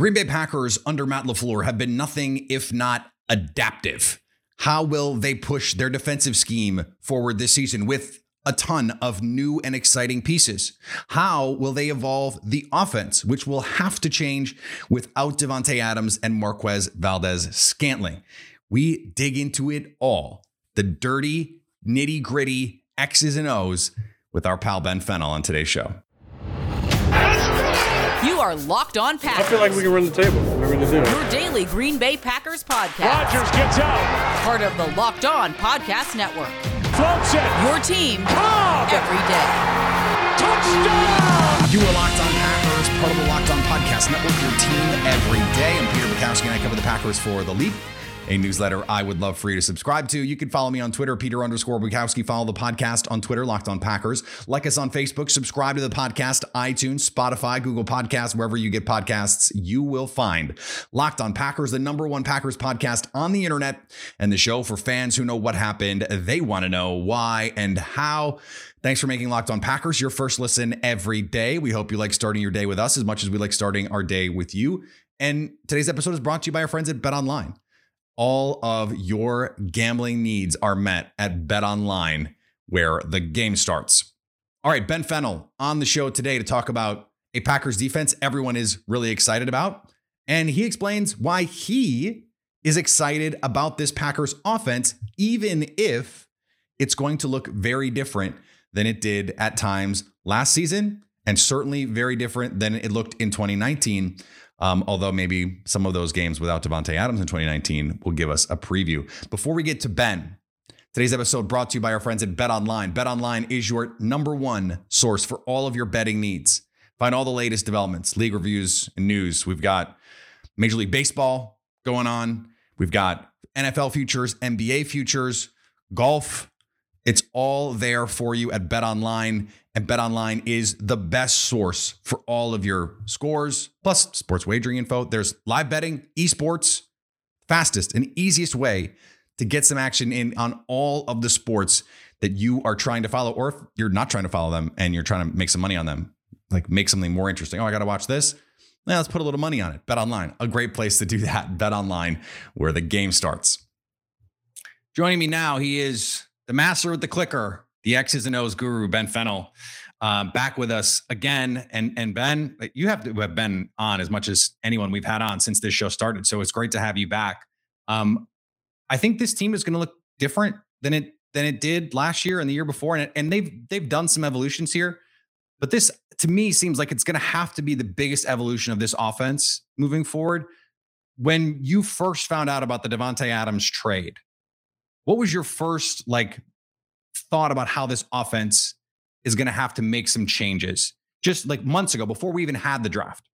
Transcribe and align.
Green 0.00 0.14
Bay 0.14 0.24
Packers 0.24 0.78
under 0.86 1.04
Matt 1.04 1.26
LaFleur 1.26 1.66
have 1.66 1.76
been 1.76 1.94
nothing 1.94 2.46
if 2.48 2.72
not 2.72 3.12
adaptive. 3.28 4.18
How 4.60 4.82
will 4.82 5.16
they 5.16 5.34
push 5.34 5.74
their 5.74 5.90
defensive 5.90 6.38
scheme 6.38 6.86
forward 7.02 7.36
this 7.36 7.52
season 7.52 7.84
with 7.84 8.22
a 8.46 8.54
ton 8.54 8.92
of 9.02 9.20
new 9.20 9.60
and 9.62 9.74
exciting 9.74 10.22
pieces? 10.22 10.72
How 11.08 11.50
will 11.50 11.74
they 11.74 11.90
evolve 11.90 12.38
the 12.42 12.66
offense, 12.72 13.26
which 13.26 13.46
will 13.46 13.60
have 13.60 14.00
to 14.00 14.08
change 14.08 14.56
without 14.88 15.36
Davante 15.36 15.78
Adams 15.78 16.18
and 16.22 16.34
Marquez 16.34 16.86
Valdes-Scantling? 16.94 18.22
We 18.70 19.04
dig 19.04 19.36
into 19.36 19.70
it 19.70 19.96
all. 20.00 20.46
The 20.76 20.82
dirty, 20.82 21.60
nitty 21.86 22.22
gritty 22.22 22.84
X's 22.96 23.36
and 23.36 23.46
O's 23.46 23.90
with 24.32 24.46
our 24.46 24.56
pal 24.56 24.80
Ben 24.80 25.00
Fennell 25.00 25.28
on 25.28 25.42
today's 25.42 25.68
show. 25.68 25.92
You 28.24 28.38
are 28.38 28.54
Locked 28.54 28.98
On 28.98 29.18
Packers. 29.18 29.46
I 29.46 29.48
feel 29.48 29.60
like 29.60 29.72
we 29.72 29.82
can 29.82 29.92
run 29.92 30.04
the 30.04 30.10
table. 30.10 30.40
We're 30.60 30.68
going 30.68 30.80
to 30.80 30.86
do 30.90 31.00
it. 31.00 31.08
Your 31.08 31.30
daily 31.30 31.64
Green 31.64 31.96
Bay 31.96 32.18
Packers 32.18 32.62
podcast. 32.62 33.08
Rodgers 33.08 33.50
gets 33.52 33.78
out. 33.78 33.96
Part 34.44 34.60
of 34.60 34.76
the 34.76 34.94
Locked 34.94 35.24
On 35.24 35.54
Podcast 35.54 36.14
Network. 36.16 36.52
Floats 37.00 37.32
it. 37.32 37.48
Your 37.64 37.80
team 37.80 38.20
Cobb. 38.28 38.92
every 38.92 39.22
day. 39.24 39.48
Touchdown. 40.36 41.72
You 41.72 41.80
are 41.80 41.92
Locked 41.96 42.20
On 42.20 42.32
Packers, 42.36 42.88
part 43.00 43.10
of 43.12 43.16
the 43.16 43.26
Locked 43.28 43.50
On 43.52 43.58
Podcast 43.72 44.10
Network, 44.12 44.36
your 44.42 44.52
team 44.60 44.84
every 45.08 45.40
day. 45.56 45.78
I'm 45.80 45.88
Peter 45.94 46.06
Bukowski, 46.12 46.44
and 46.44 46.54
I 46.54 46.58
cover 46.58 46.76
the 46.76 46.82
Packers 46.82 47.18
for 47.18 47.42
The 47.42 47.54
Leap, 47.54 47.72
a 48.28 48.36
newsletter 48.36 48.84
I 48.88 49.02
would 49.02 49.20
love 49.20 49.38
for 49.38 49.50
you 49.50 49.56
to 49.56 49.62
subscribe 49.62 50.08
to. 50.08 50.18
You 50.18 50.36
can 50.36 50.50
follow 50.50 50.70
me 50.70 50.80
on 50.80 50.92
Twitter, 50.92 51.16
Peter 51.16 51.42
underscore 51.42 51.80
Bukowski. 51.80 52.24
Follow 52.24 52.44
the 52.44 52.52
podcast 52.52 53.10
on 53.10 53.20
Twitter, 53.20 53.44
Locked 53.44 53.68
On 53.68 53.80
Packers. 53.80 54.22
Like 54.46 54.66
us 54.66 54.78
on 54.78 54.90
Facebook. 54.90 55.30
Subscribe 55.30 55.76
to 55.76 55.82
the 55.82 55.90
podcast, 55.90 56.44
iTunes, 56.54 57.10
Spotify, 57.10 57.62
Google 57.62 57.84
Podcasts, 57.84 58.34
wherever 58.36 58.56
you 58.56 58.70
get 58.70 58.84
podcasts, 58.84 59.50
you 59.54 59.82
will 59.82 60.06
find 60.06 60.58
Locked 60.92 61.20
On 61.20 61.32
Packers, 61.32 61.70
the 61.70 61.78
number 61.78 62.06
one 62.06 62.24
Packers 62.24 62.56
podcast 62.56 63.08
on 63.14 63.32
the 63.32 63.44
internet, 63.44 63.80
and 64.18 64.32
the 64.32 64.36
show 64.36 64.62
for 64.62 64.76
fans 64.76 65.16
who 65.16 65.24
know 65.24 65.36
what 65.36 65.54
happened. 65.54 66.02
They 66.10 66.40
want 66.40 66.64
to 66.64 66.68
know 66.68 66.92
why 66.92 67.52
and 67.56 67.78
how. 67.78 68.38
Thanks 68.82 69.00
for 69.00 69.06
making 69.06 69.28
Locked 69.28 69.50
On 69.50 69.60
Packers 69.60 70.00
your 70.00 70.10
first 70.10 70.38
listen 70.38 70.78
every 70.82 71.22
day. 71.22 71.58
We 71.58 71.70
hope 71.70 71.90
you 71.90 71.98
like 71.98 72.12
starting 72.12 72.42
your 72.42 72.50
day 72.50 72.66
with 72.66 72.78
us 72.78 72.96
as 72.96 73.04
much 73.04 73.22
as 73.22 73.30
we 73.30 73.38
like 73.38 73.52
starting 73.52 73.88
our 73.88 74.02
day 74.02 74.28
with 74.28 74.54
you. 74.54 74.84
And 75.18 75.52
today's 75.66 75.88
episode 75.88 76.14
is 76.14 76.20
brought 76.20 76.42
to 76.44 76.46
you 76.46 76.52
by 76.52 76.62
our 76.62 76.68
friends 76.68 76.88
at 76.88 77.02
Bet 77.02 77.12
Online. 77.12 77.54
All 78.20 78.58
of 78.62 78.94
your 78.94 79.56
gambling 79.72 80.22
needs 80.22 80.54
are 80.56 80.76
met 80.76 81.14
at 81.18 81.48
Bet 81.48 81.64
Online, 81.64 82.34
where 82.66 83.00
the 83.02 83.18
game 83.18 83.56
starts. 83.56 84.12
All 84.62 84.70
right, 84.70 84.86
Ben 84.86 85.04
Fennell 85.04 85.50
on 85.58 85.78
the 85.78 85.86
show 85.86 86.10
today 86.10 86.36
to 86.36 86.44
talk 86.44 86.68
about 86.68 87.08
a 87.32 87.40
Packers 87.40 87.78
defense 87.78 88.14
everyone 88.20 88.56
is 88.56 88.80
really 88.86 89.10
excited 89.10 89.48
about. 89.48 89.90
And 90.28 90.50
he 90.50 90.66
explains 90.66 91.16
why 91.16 91.44
he 91.44 92.26
is 92.62 92.76
excited 92.76 93.36
about 93.42 93.78
this 93.78 93.90
Packers 93.90 94.34
offense, 94.44 94.96
even 95.16 95.64
if 95.78 96.28
it's 96.78 96.94
going 96.94 97.16
to 97.18 97.26
look 97.26 97.46
very 97.46 97.88
different 97.88 98.36
than 98.74 98.86
it 98.86 99.00
did 99.00 99.32
at 99.38 99.56
times 99.56 100.04
last 100.26 100.52
season, 100.52 101.04
and 101.24 101.38
certainly 101.38 101.86
very 101.86 102.16
different 102.16 102.60
than 102.60 102.74
it 102.74 102.92
looked 102.92 103.14
in 103.14 103.30
2019. 103.30 104.18
Um, 104.60 104.84
although 104.86 105.12
maybe 105.12 105.58
some 105.64 105.86
of 105.86 105.94
those 105.94 106.12
games 106.12 106.40
without 106.40 106.62
Davante 106.62 106.94
Adams 106.94 107.20
in 107.20 107.26
2019 107.26 108.00
will 108.04 108.12
give 108.12 108.30
us 108.30 108.48
a 108.50 108.56
preview. 108.56 109.08
Before 109.30 109.54
we 109.54 109.62
get 109.62 109.80
to 109.80 109.88
Ben, 109.88 110.36
today's 110.92 111.14
episode 111.14 111.48
brought 111.48 111.70
to 111.70 111.78
you 111.78 111.80
by 111.80 111.92
our 111.92 112.00
friends 112.00 112.22
at 112.22 112.36
Bet 112.36 112.50
Online. 112.50 112.90
Bet 112.90 113.06
Online 113.06 113.46
is 113.48 113.70
your 113.70 113.94
number 113.98 114.34
one 114.34 114.80
source 114.88 115.24
for 115.24 115.38
all 115.46 115.66
of 115.66 115.74
your 115.74 115.86
betting 115.86 116.20
needs. 116.20 116.62
Find 116.98 117.14
all 117.14 117.24
the 117.24 117.30
latest 117.30 117.64
developments, 117.64 118.18
league 118.18 118.34
reviews, 118.34 118.90
and 118.96 119.08
news. 119.08 119.46
We've 119.46 119.62
got 119.62 119.96
Major 120.58 120.76
League 120.76 120.90
Baseball 120.90 121.58
going 121.86 122.06
on. 122.06 122.50
We've 122.76 122.90
got 122.90 123.32
NFL 123.56 123.92
futures, 123.92 124.34
NBA 124.36 124.86
futures, 124.86 125.48
golf. 125.94 126.49
All 127.32 127.72
there 127.72 128.06
for 128.06 128.34
you 128.34 128.50
at 128.52 128.68
Bet 128.68 128.82
Online. 128.82 129.48
And 129.74 129.86
Bet 129.86 130.00
Online 130.00 130.42
is 130.46 130.76
the 130.78 130.96
best 130.96 131.42
source 131.42 131.94
for 132.02 132.20
all 132.26 132.54
of 132.54 132.64
your 132.64 132.96
scores, 133.06 133.70
plus 133.84 134.08
sports 134.12 134.46
wagering 134.46 134.78
info. 134.78 135.04
There's 135.04 135.34
live 135.46 135.70
betting, 135.70 136.06
esports, 136.18 136.82
fastest 137.50 137.94
and 137.94 138.16
easiest 138.16 138.54
way 138.54 138.92
to 139.38 139.44
get 139.44 139.66
some 139.66 139.76
action 139.76 140.12
in 140.12 140.36
on 140.36 140.60
all 140.68 141.04
of 141.08 141.20
the 141.20 141.28
sports 141.28 141.82
that 142.20 142.32
you 142.32 142.62
are 142.64 142.76
trying 142.76 143.02
to 143.02 143.08
follow, 143.08 143.32
or 143.32 143.48
if 143.48 143.54
you're 143.74 143.88
not 143.88 144.08
trying 144.08 144.22
to 144.22 144.28
follow 144.28 144.50
them 144.50 144.70
and 144.76 144.94
you're 144.94 145.02
trying 145.02 145.28
to 145.28 145.36
make 145.36 145.48
some 145.50 145.60
money 145.60 145.76
on 145.76 145.86
them, 145.86 146.14
like 146.50 146.68
make 146.68 146.88
something 146.88 147.12
more 147.12 147.28
interesting. 147.28 147.58
Oh, 147.58 147.66
I 147.66 147.70
got 147.70 147.80
to 147.80 147.86
watch 147.86 148.06
this. 148.06 148.34
Now 148.86 148.96
let's 148.96 149.08
put 149.08 149.20
a 149.20 149.24
little 149.24 149.40
money 149.40 149.60
on 149.60 149.72
it. 149.72 149.84
Bet 149.86 149.98
online, 149.98 150.34
a 150.40 150.46
great 150.46 150.74
place 150.74 150.98
to 150.98 151.06
do 151.06 151.18
that. 151.18 151.58
Bet 151.58 151.72
online, 151.72 152.20
where 152.54 152.72
the 152.72 152.80
game 152.80 153.12
starts. 153.12 153.66
Joining 154.94 155.18
me 155.18 155.26
now, 155.26 155.58
he 155.58 155.80
is 155.80 156.24
the 156.50 156.54
master 156.54 156.90
with 156.90 157.00
the 157.00 157.06
clicker, 157.06 157.64
the 157.84 157.94
X's 157.94 158.26
and 158.26 158.34
O's 158.34 158.56
guru, 158.56 158.88
Ben 158.88 159.06
Fennell, 159.06 159.52
uh, 160.00 160.24
back 160.32 160.58
with 160.58 160.72
us 160.72 161.02
again. 161.08 161.64
And 161.70 161.92
and 161.96 162.12
Ben, 162.12 162.56
you 162.74 162.88
have 162.88 163.04
to 163.04 163.12
have 163.20 163.36
been 163.36 163.68
on 163.78 164.00
as 164.00 164.10
much 164.10 164.26
as 164.26 164.50
anyone 164.64 164.90
we've 164.90 165.04
had 165.04 165.22
on 165.22 165.38
since 165.38 165.60
this 165.60 165.74
show 165.74 165.88
started. 165.88 166.26
So 166.26 166.40
it's 166.40 166.50
great 166.50 166.72
to 166.72 166.80
have 166.80 166.98
you 166.98 167.06
back. 167.06 167.46
Um, 167.86 168.26
I 168.88 168.96
think 168.96 169.20
this 169.20 169.32
team 169.32 169.54
is 169.54 169.62
going 169.62 169.74
to 169.74 169.78
look 169.78 169.94
different 170.18 170.56
than 170.82 170.92
it 170.92 171.14
than 171.34 171.44
it 171.44 171.60
did 171.60 171.94
last 171.94 172.24
year 172.24 172.40
and 172.40 172.50
the 172.50 172.54
year 172.54 172.64
before, 172.64 172.96
and 172.96 173.12
and 173.14 173.32
they've 173.32 173.68
they've 173.68 173.88
done 173.88 174.08
some 174.08 174.24
evolutions 174.24 174.72
here. 174.72 174.98
But 175.60 175.70
this, 175.70 175.92
to 176.18 176.26
me, 176.26 176.50
seems 176.50 176.80
like 176.80 176.90
it's 176.90 177.04
going 177.04 177.14
to 177.14 177.24
have 177.24 177.54
to 177.54 177.62
be 177.62 177.76
the 177.76 177.84
biggest 177.84 178.26
evolution 178.26 178.72
of 178.72 178.80
this 178.80 178.92
offense 178.98 179.62
moving 179.78 180.02
forward. 180.02 180.46
When 181.16 181.60
you 181.60 181.84
first 181.84 182.26
found 182.26 182.50
out 182.50 182.64
about 182.64 182.82
the 182.82 182.88
Davante 182.88 183.28
Adams 183.28 183.70
trade, 183.70 184.16
what 185.04 185.18
was 185.18 185.32
your 185.32 185.44
first 185.44 186.06
like 186.06 186.40
thought 187.30 187.52
about 187.52 187.68
how 187.68 187.86
this 187.86 188.04
offense 188.12 188.74
is 189.24 189.34
going 189.34 189.46
to 189.46 189.52
have 189.52 189.74
to 189.74 189.82
make 189.82 190.08
some 190.08 190.26
changes? 190.26 190.94
Just 191.22 191.46
like 191.46 191.64
months 191.64 191.94
ago, 191.94 192.06
before 192.06 192.32
we 192.32 192.42
even 192.42 192.54
had 192.54 192.82
the 192.82 192.88
draft. 192.88 193.28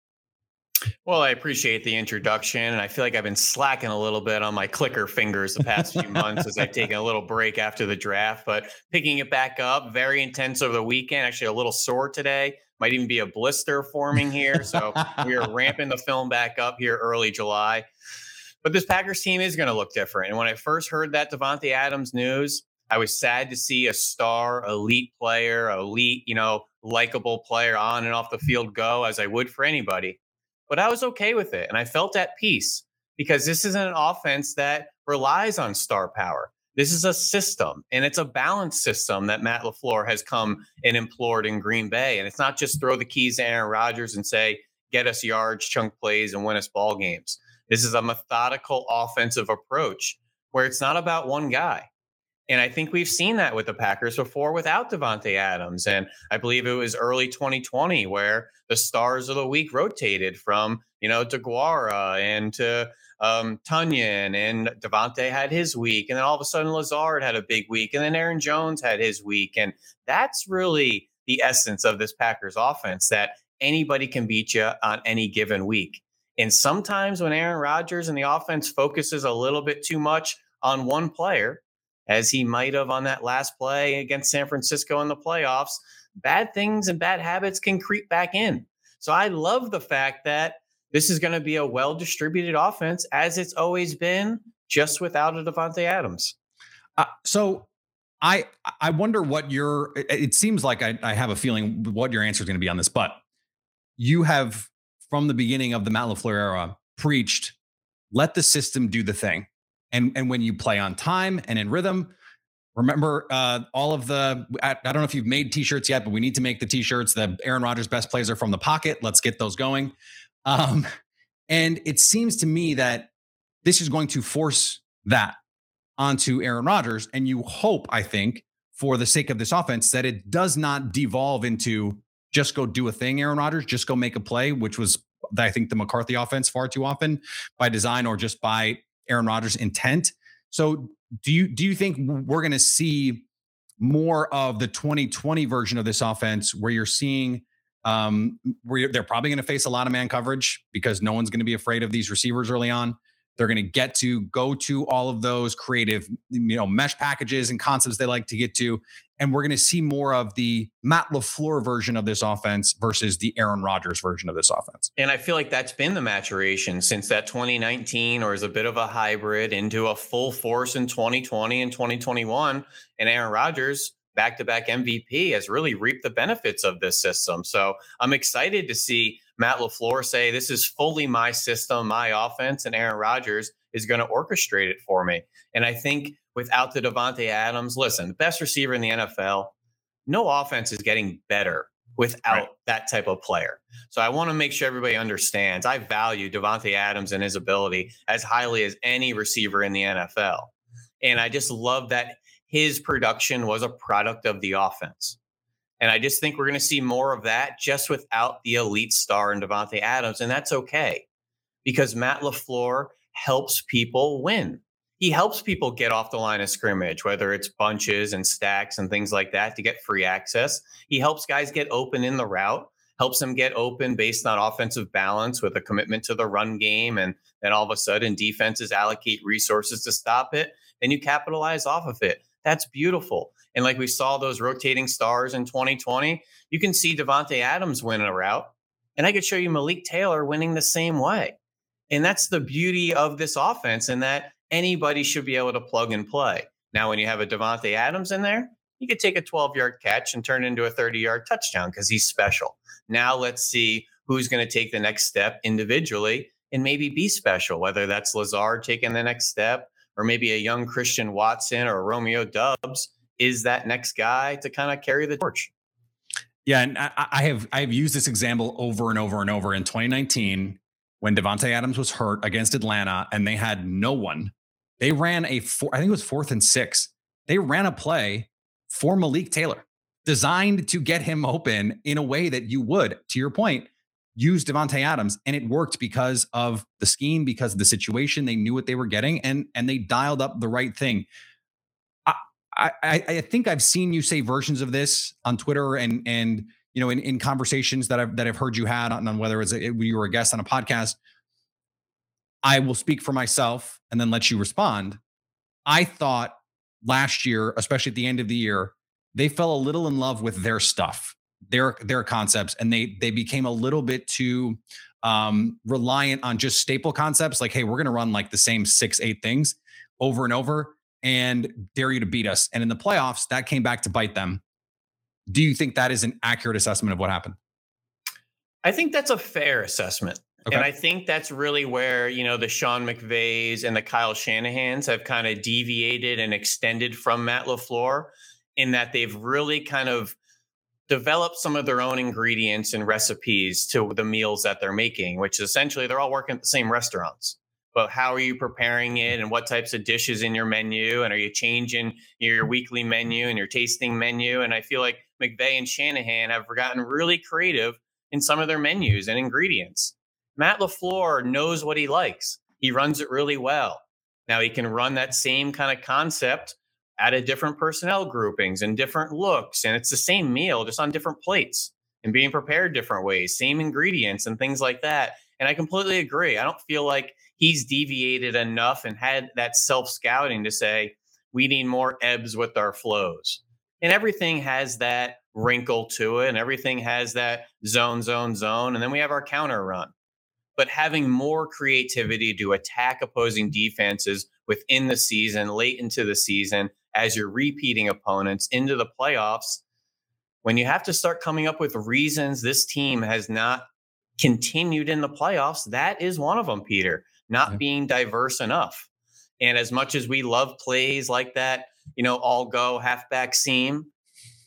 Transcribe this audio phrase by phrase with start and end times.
[1.04, 4.42] Well, I appreciate the introduction, and I feel like I've been slacking a little bit
[4.42, 7.86] on my clicker fingers the past few months as I've taken a little break after
[7.86, 8.44] the draft.
[8.46, 11.26] But picking it back up, very intense over the weekend.
[11.26, 12.56] Actually, a little sore today.
[12.80, 14.64] Might even be a blister forming here.
[14.64, 14.92] So
[15.24, 17.84] we are ramping the film back up here early July.
[18.62, 20.28] But this Packers team is going to look different.
[20.28, 23.94] And when I first heard that Davante Adams news, I was sad to see a
[23.94, 29.18] star, elite player, elite, you know, likable player on and off the field go, as
[29.18, 30.20] I would for anybody
[30.72, 31.68] but I was okay with it.
[31.68, 32.84] And I felt at peace
[33.18, 36.50] because this isn't an offense that relies on star power.
[36.76, 40.96] This is a system and it's a balanced system that Matt LaFleur has come and
[40.96, 42.18] implored in Green Bay.
[42.18, 44.60] And it's not just throw the keys to Aaron Rodgers and say,
[44.92, 47.38] get us yards, chunk plays, and win us ball games.
[47.72, 50.18] This is a methodical offensive approach
[50.50, 51.88] where it's not about one guy.
[52.50, 55.86] And I think we've seen that with the Packers before without Davante Adams.
[55.86, 60.80] And I believe it was early 2020 where the stars of the week rotated from,
[61.00, 62.90] you know, DeGuara and to
[63.20, 66.10] um, Tonyan and Davante had his week.
[66.10, 67.94] And then all of a sudden Lazard had a big week.
[67.94, 69.54] And then Aaron Jones had his week.
[69.56, 69.72] And
[70.06, 73.30] that's really the essence of this Packers offense that
[73.62, 76.02] anybody can beat you on any given week.
[76.38, 80.86] And sometimes when Aaron Rodgers and the offense focuses a little bit too much on
[80.86, 81.60] one player,
[82.08, 85.72] as he might have on that last play against San Francisco in the playoffs,
[86.16, 88.66] bad things and bad habits can creep back in.
[88.98, 90.54] So I love the fact that
[90.92, 95.36] this is going to be a well distributed offense as it's always been, just without
[95.36, 96.36] a Davante Adams.
[96.96, 97.66] Uh, so
[98.20, 98.46] I
[98.80, 102.42] I wonder what your it seems like I, I have a feeling what your answer
[102.42, 103.12] is going to be on this, but
[103.96, 104.68] you have
[105.12, 107.52] from the beginning of the Matt LaFleur era preached
[108.12, 109.46] let the system do the thing.
[109.92, 112.14] And, and when you play on time and in rhythm,
[112.74, 116.04] remember uh, all of the, I, I don't know if you've made t shirts yet,
[116.04, 117.12] but we need to make the t shirts.
[117.12, 119.02] The Aaron Rodgers best plays are from the pocket.
[119.02, 119.92] Let's get those going.
[120.46, 120.86] Um,
[121.50, 123.10] and it seems to me that
[123.64, 125.34] this is going to force that
[125.98, 127.06] onto Aaron Rodgers.
[127.12, 130.90] And you hope, I think, for the sake of this offense, that it does not
[130.90, 131.98] devolve into
[132.32, 134.98] just go do a thing, Aaron Rodgers, just go make a play, which was,
[135.38, 137.20] I think, the McCarthy offense far too often
[137.58, 140.12] by design or just by Aaron Rodgers' intent.
[140.50, 140.88] So,
[141.22, 143.24] do you do you think we're going to see
[143.78, 147.42] more of the 2020 version of this offense, where you're seeing
[147.84, 151.30] um, where they're probably going to face a lot of man coverage because no one's
[151.30, 152.96] going to be afraid of these receivers early on.
[153.36, 157.50] They're going to get to go to all of those creative, you know, mesh packages
[157.50, 158.80] and concepts they like to get to.
[159.18, 163.18] And we're going to see more of the Matt LaFleur version of this offense versus
[163.18, 164.90] the Aaron Rodgers version of this offense.
[164.96, 168.66] And I feel like that's been the maturation since that 2019 or is a bit
[168.66, 172.64] of a hybrid into a full force in 2020 and 2021.
[172.98, 177.44] And Aaron Rodgers, back to back MVP, has really reaped the benefits of this system.
[177.44, 182.64] So I'm excited to see Matt LaFleur say, This is fully my system, my offense,
[182.64, 185.22] and Aaron Rodgers is going to orchestrate it for me.
[185.54, 189.46] And I think without the Davante Adams, listen, the best receiver in the NFL,
[190.06, 192.48] no offense is getting better without right.
[192.66, 193.60] that type of player.
[193.90, 197.92] So I want to make sure everybody understands I value Davante Adams and his ability
[198.08, 200.40] as highly as any receiver in the NFL.
[201.02, 205.18] And I just love that his production was a product of the offense.
[205.82, 208.92] And I just think we're going to see more of that just without the elite
[208.92, 210.20] star in Davante Adams.
[210.20, 211.06] And that's okay
[211.64, 214.60] because Matt LaFleur helps people win.
[214.98, 218.88] He helps people get off the line of scrimmage, whether it's bunches and stacks and
[218.88, 220.60] things like that to get free access.
[220.86, 222.68] He helps guys get open in the route,
[223.00, 226.96] helps them get open based on offensive balance with a commitment to the run game.
[226.96, 230.52] And then all of a sudden, defenses allocate resources to stop it.
[230.82, 232.22] and you capitalize off of it.
[232.44, 233.30] That's beautiful.
[233.54, 238.06] And like we saw those rotating stars in 2020, you can see Davante Adams winning
[238.06, 238.46] a route.
[238.96, 241.34] And I could show you Malik Taylor winning the same way.
[241.90, 245.92] And that's the beauty of this offense, and that anybody should be able to plug
[245.92, 246.44] and play.
[246.72, 249.74] Now, when you have a Davante Adams in there, you could take a 12 yard
[249.82, 252.56] catch and turn into a 30 yard touchdown because he's special.
[252.88, 257.60] Now, let's see who's going to take the next step individually and maybe be special,
[257.60, 262.24] whether that's Lazard taking the next step or maybe a young Christian Watson or Romeo
[262.24, 262.88] Doubs
[263.22, 265.52] is that next guy to kind of carry the torch.
[266.44, 269.54] Yeah, and I, I have I have used this example over and over and over
[269.54, 270.58] in 2019
[271.00, 274.32] when Davante Adams was hurt against Atlanta and they had no one.
[274.80, 276.88] They ran a four, I think it was fourth and six.
[277.28, 278.28] They ran a play
[278.68, 279.64] for Malik Taylor,
[280.04, 283.68] designed to get him open in a way that you would, to your point,
[284.16, 288.24] use Davante Adams, and it worked because of the scheme, because of the situation.
[288.24, 291.06] They knew what they were getting, and and they dialed up the right thing.
[292.56, 296.44] I, I, think I've seen you say versions of this on Twitter and and
[296.74, 299.40] you know in, in conversations that I've that I've heard you had on, on whether
[299.40, 300.96] it's a, you were a guest on a podcast.
[302.42, 304.98] I will speak for myself and then let you respond.
[305.64, 306.36] I thought
[306.84, 308.72] last year, especially at the end of the year,
[309.14, 311.14] they fell a little in love with their stuff,
[311.48, 314.58] their their concepts, and they they became a little bit too
[315.02, 317.40] um, reliant on just staple concepts.
[317.40, 319.54] Like, hey, we're going to run like the same six eight things
[320.00, 322.48] over and over and dare you to beat us.
[322.52, 324.42] And in the playoffs, that came back to bite them.
[325.30, 327.34] Do you think that is an accurate assessment of what happened?
[328.64, 330.20] I think that's a fair assessment.
[330.46, 330.56] Okay.
[330.56, 334.86] And I think that's really where, you know, the Sean McVays and the Kyle Shanahans
[334.86, 338.06] have kind of deviated and extended from Matt LaFleur
[338.56, 340.16] in that they've really kind of
[340.88, 345.40] developed some of their own ingredients and recipes to the meals that they're making, which
[345.40, 347.38] essentially they're all working at the same restaurants
[347.74, 351.12] but how are you preparing it and what types of dishes in your menu and
[351.12, 354.42] are you changing your weekly menu and your tasting menu?
[354.42, 357.78] And i feel like mcvay and shanahan have gotten really creative
[358.10, 359.96] in some of their menus and ingredients.
[360.36, 362.38] Matt lafleur knows what he likes.
[362.58, 363.80] He runs it really well.
[364.28, 366.54] Now he can run that same kind of concept
[366.98, 370.90] at a different personnel groupings and different looks and it's the same meal just on
[370.90, 371.72] different plates
[372.04, 375.12] and being prepared different ways same ingredients and things like that.
[375.40, 376.38] And i completely agree.
[376.38, 380.94] I don't feel like he's deviated enough and had that self scouting to say,
[381.32, 383.42] we need more ebbs with our flows.
[383.82, 388.76] And everything has that wrinkle to it, and everything has that zone, zone, zone.
[388.76, 389.88] And then we have our counter run.
[390.56, 396.70] But having more creativity to attack opposing defenses within the season, late into the season,
[396.94, 399.62] as you're repeating opponents into the playoffs,
[400.42, 403.64] when you have to start coming up with reasons this team has not
[404.20, 405.68] continued in the playoffs.
[405.68, 407.56] That is one of them, Peter, not yeah.
[407.56, 408.88] being diverse enough.
[409.40, 413.86] And as much as we love plays like that, you know, all go halfback seam,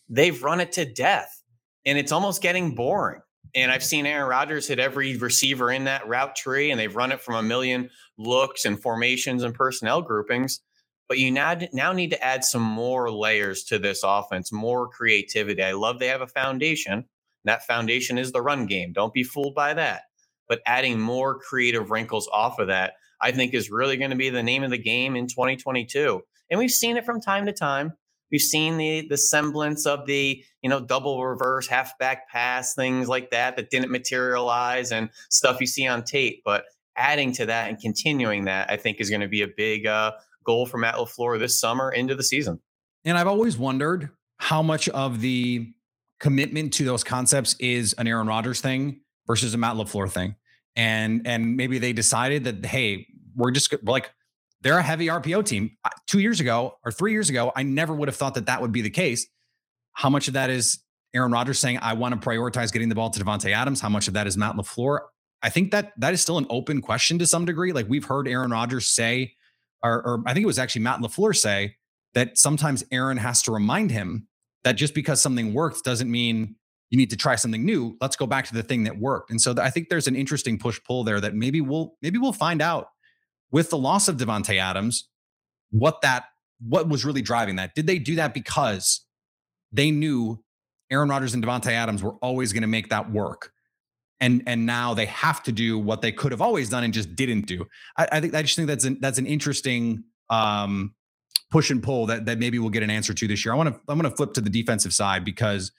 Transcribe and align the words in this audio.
they've 0.09 0.41
run 0.41 0.61
it 0.61 0.71
to 0.73 0.85
death. 0.85 1.41
And 1.85 1.97
it's 1.97 2.11
almost 2.11 2.41
getting 2.41 2.75
boring. 2.75 3.21
And 3.53 3.71
I've 3.71 3.83
seen 3.83 4.05
Aaron 4.05 4.27
Rodgers 4.27 4.67
hit 4.67 4.79
every 4.79 5.15
receiver 5.17 5.71
in 5.71 5.85
that 5.85 6.07
route 6.07 6.35
tree, 6.35 6.71
and 6.71 6.79
they've 6.79 6.95
run 6.95 7.11
it 7.11 7.21
from 7.21 7.35
a 7.35 7.43
million 7.43 7.89
looks 8.17 8.65
and 8.65 8.81
formations 8.81 9.43
and 9.43 9.53
personnel 9.53 10.01
groupings. 10.01 10.61
But 11.07 11.19
you 11.19 11.31
now, 11.31 11.57
now 11.71 11.93
need 11.93 12.09
to 12.11 12.23
add 12.23 12.43
some 12.43 12.63
more 12.63 13.11
layers 13.11 13.63
to 13.65 13.77
this 13.77 14.01
offense, 14.03 14.51
more 14.51 14.89
creativity. 14.89 15.61
I 15.63 15.73
love 15.73 15.99
they 15.99 16.07
have 16.07 16.21
a 16.21 16.27
foundation. 16.27 17.05
That 17.45 17.65
foundation 17.65 18.17
is 18.17 18.31
the 18.31 18.41
run 18.41 18.65
game. 18.65 18.91
Don't 18.91 19.13
be 19.13 19.23
fooled 19.23 19.53
by 19.53 19.73
that. 19.75 20.03
But 20.47 20.61
adding 20.65 20.99
more 20.99 21.39
creative 21.39 21.91
wrinkles 21.91 22.29
off 22.31 22.59
of 22.59 22.67
that, 22.67 22.93
I 23.21 23.31
think, 23.31 23.53
is 23.53 23.69
really 23.71 23.97
going 23.97 24.11
to 24.11 24.15
be 24.15 24.29
the 24.29 24.43
name 24.43 24.63
of 24.63 24.71
the 24.71 24.77
game 24.77 25.15
in 25.15 25.27
2022. 25.27 26.21
And 26.49 26.59
we've 26.59 26.71
seen 26.71 26.97
it 26.97 27.05
from 27.05 27.21
time 27.21 27.45
to 27.45 27.53
time. 27.53 27.93
We've 28.31 28.41
seen 28.41 28.77
the 28.77 29.07
the 29.07 29.17
semblance 29.17 29.85
of 29.85 30.07
the 30.07 30.43
you 30.61 30.69
know 30.69 30.79
double 30.79 31.23
reverse 31.23 31.67
halfback 31.67 32.29
pass 32.29 32.73
things 32.73 33.07
like 33.07 33.31
that 33.31 33.55
that 33.55 33.69
didn't 33.69 33.91
materialize 33.91 34.91
and 34.91 35.09
stuff 35.29 35.61
you 35.61 35.67
see 35.67 35.87
on 35.87 36.03
tape. 36.03 36.41
But 36.43 36.65
adding 36.97 37.31
to 37.33 37.45
that 37.45 37.69
and 37.69 37.79
continuing 37.79 38.45
that, 38.45 38.71
I 38.71 38.77
think, 38.77 38.99
is 38.99 39.09
going 39.09 39.21
to 39.21 39.27
be 39.27 39.41
a 39.41 39.47
big 39.47 39.85
uh, 39.85 40.13
goal 40.43 40.65
for 40.65 40.77
Matt 40.77 40.95
LaFleur 40.95 41.39
this 41.39 41.59
summer 41.59 41.91
into 41.91 42.15
the 42.15 42.23
season. 42.23 42.59
And 43.03 43.17
I've 43.17 43.27
always 43.27 43.57
wondered 43.57 44.09
how 44.37 44.61
much 44.61 44.89
of 44.89 45.21
the 45.21 45.71
commitment 46.19 46.73
to 46.73 46.85
those 46.85 47.03
concepts 47.03 47.55
is 47.59 47.93
an 47.93 48.07
Aaron 48.07 48.27
Rodgers 48.27 48.61
thing 48.61 49.01
versus 49.27 49.53
a 49.53 49.57
Matt 49.57 49.75
LaFleur 49.75 50.09
thing. 50.09 50.35
And 50.75 51.25
and 51.25 51.55
maybe 51.55 51.79
they 51.79 51.93
decided 51.93 52.43
that 52.45 52.65
hey, 52.65 53.07
we're 53.35 53.51
just 53.51 53.71
we're 53.71 53.91
like 53.91 54.11
they're 54.61 54.77
a 54.77 54.83
heavy 54.83 55.07
RPO 55.07 55.45
team. 55.45 55.77
Two 56.07 56.19
years 56.19 56.39
ago 56.39 56.77
or 56.83 56.91
three 56.91 57.11
years 57.11 57.29
ago, 57.29 57.51
I 57.55 57.63
never 57.63 57.93
would 57.93 58.07
have 58.07 58.15
thought 58.15 58.33
that 58.35 58.47
that 58.47 58.61
would 58.61 58.71
be 58.71 58.81
the 58.81 58.89
case. 58.89 59.27
How 59.93 60.09
much 60.09 60.27
of 60.27 60.33
that 60.33 60.49
is 60.49 60.79
Aaron 61.13 61.31
Rodgers 61.31 61.59
saying 61.59 61.79
I 61.81 61.93
want 61.93 62.19
to 62.19 62.27
prioritize 62.27 62.73
getting 62.73 62.89
the 62.89 62.95
ball 62.95 63.09
to 63.09 63.23
Davante 63.23 63.53
Adams? 63.53 63.79
How 63.79 63.89
much 63.89 64.07
of 64.07 64.15
that 64.15 64.27
is 64.27 64.37
Matt 64.37 64.55
LaFleur? 64.55 64.99
I 65.41 65.49
think 65.49 65.71
that 65.71 65.93
that 65.97 66.13
is 66.13 66.21
still 66.21 66.37
an 66.37 66.47
open 66.49 66.81
question 66.81 67.19
to 67.19 67.27
some 67.27 67.45
degree. 67.45 67.71
Like 67.71 67.87
we've 67.87 68.05
heard 68.05 68.27
Aaron 68.27 68.51
Rodgers 68.51 68.87
say, 68.87 69.35
or, 69.83 70.05
or 70.05 70.23
I 70.25 70.33
think 70.33 70.43
it 70.43 70.47
was 70.47 70.59
actually 70.59 70.81
Matt 70.81 70.99
LaFleur 70.99 71.35
say 71.35 71.75
that 72.15 72.37
sometimes 72.37 72.83
Aaron 72.91 73.17
has 73.17 73.43
to 73.43 73.51
remind 73.51 73.91
him 73.91 74.27
that 74.63 74.73
just 74.73 74.95
because 74.95 75.21
something 75.21 75.53
works 75.53 75.81
doesn't 75.81 76.09
mean 76.09 76.55
you 76.89 76.97
need 76.97 77.09
to 77.09 77.17
try 77.17 77.35
something 77.35 77.65
new. 77.65 77.97
Let's 77.99 78.15
go 78.15 78.27
back 78.27 78.45
to 78.45 78.53
the 78.53 78.63
thing 78.63 78.83
that 78.83 78.97
worked. 78.97 79.31
And 79.31 79.41
so 79.41 79.55
I 79.57 79.69
think 79.69 79.89
there's 79.89 80.07
an 80.07 80.15
interesting 80.15 80.57
push 80.57 80.79
pull 80.85 81.03
there 81.03 81.19
that 81.19 81.33
maybe 81.33 81.61
we'll 81.61 81.95
maybe 82.01 82.17
we'll 82.17 82.33
find 82.33 82.61
out 82.61 82.87
with 83.51 83.69
the 83.69 83.77
loss 83.77 84.07
of 84.07 84.17
Davante 84.17 84.59
Adams 84.59 85.09
what 85.71 86.01
that 86.01 86.25
what 86.59 86.87
was 86.87 87.03
really 87.03 87.21
driving 87.21 87.57
that. 87.57 87.75
Did 87.75 87.87
they 87.87 87.99
do 87.99 88.15
that 88.15 88.33
because 88.33 89.05
they 89.71 89.91
knew 89.91 90.43
Aaron 90.91 91.09
Rodgers 91.09 91.33
and 91.33 91.43
Davante 91.43 91.71
Adams 91.71 92.03
were 92.03 92.15
always 92.21 92.53
going 92.53 92.61
to 92.61 92.67
make 92.67 92.89
that 92.89 93.11
work? 93.11 93.51
And 94.21 94.43
and 94.45 94.65
now 94.65 94.93
they 94.93 95.07
have 95.07 95.43
to 95.43 95.51
do 95.51 95.77
what 95.77 96.01
they 96.01 96.11
could 96.11 96.31
have 96.31 96.41
always 96.41 96.69
done 96.69 96.83
and 96.83 96.93
just 96.93 97.15
didn't 97.15 97.47
do. 97.47 97.65
I, 97.97 98.07
I 98.13 98.21
think 98.21 98.33
I 98.33 98.43
just 98.43 98.55
think 98.55 98.67
that's 98.67 98.85
an 98.85 98.97
that's 99.01 99.17
an 99.17 99.25
interesting 99.25 100.05
um, 100.29 100.93
push 101.51 101.69
and 101.69 101.83
pull 101.83 102.05
that 102.05 102.25
that 102.25 102.39
maybe 102.39 102.57
we'll 102.57 102.69
get 102.69 102.83
an 102.83 102.89
answer 102.89 103.13
to 103.13 103.27
this 103.27 103.43
year. 103.43 103.53
I 103.53 103.57
want 103.57 103.73
to 103.73 103.79
I'm 103.89 103.99
going 103.99 104.09
to 104.09 104.15
flip 104.15 104.33
to 104.33 104.41
the 104.41 104.49
defensive 104.49 104.93
side 104.93 105.25
because 105.25 105.71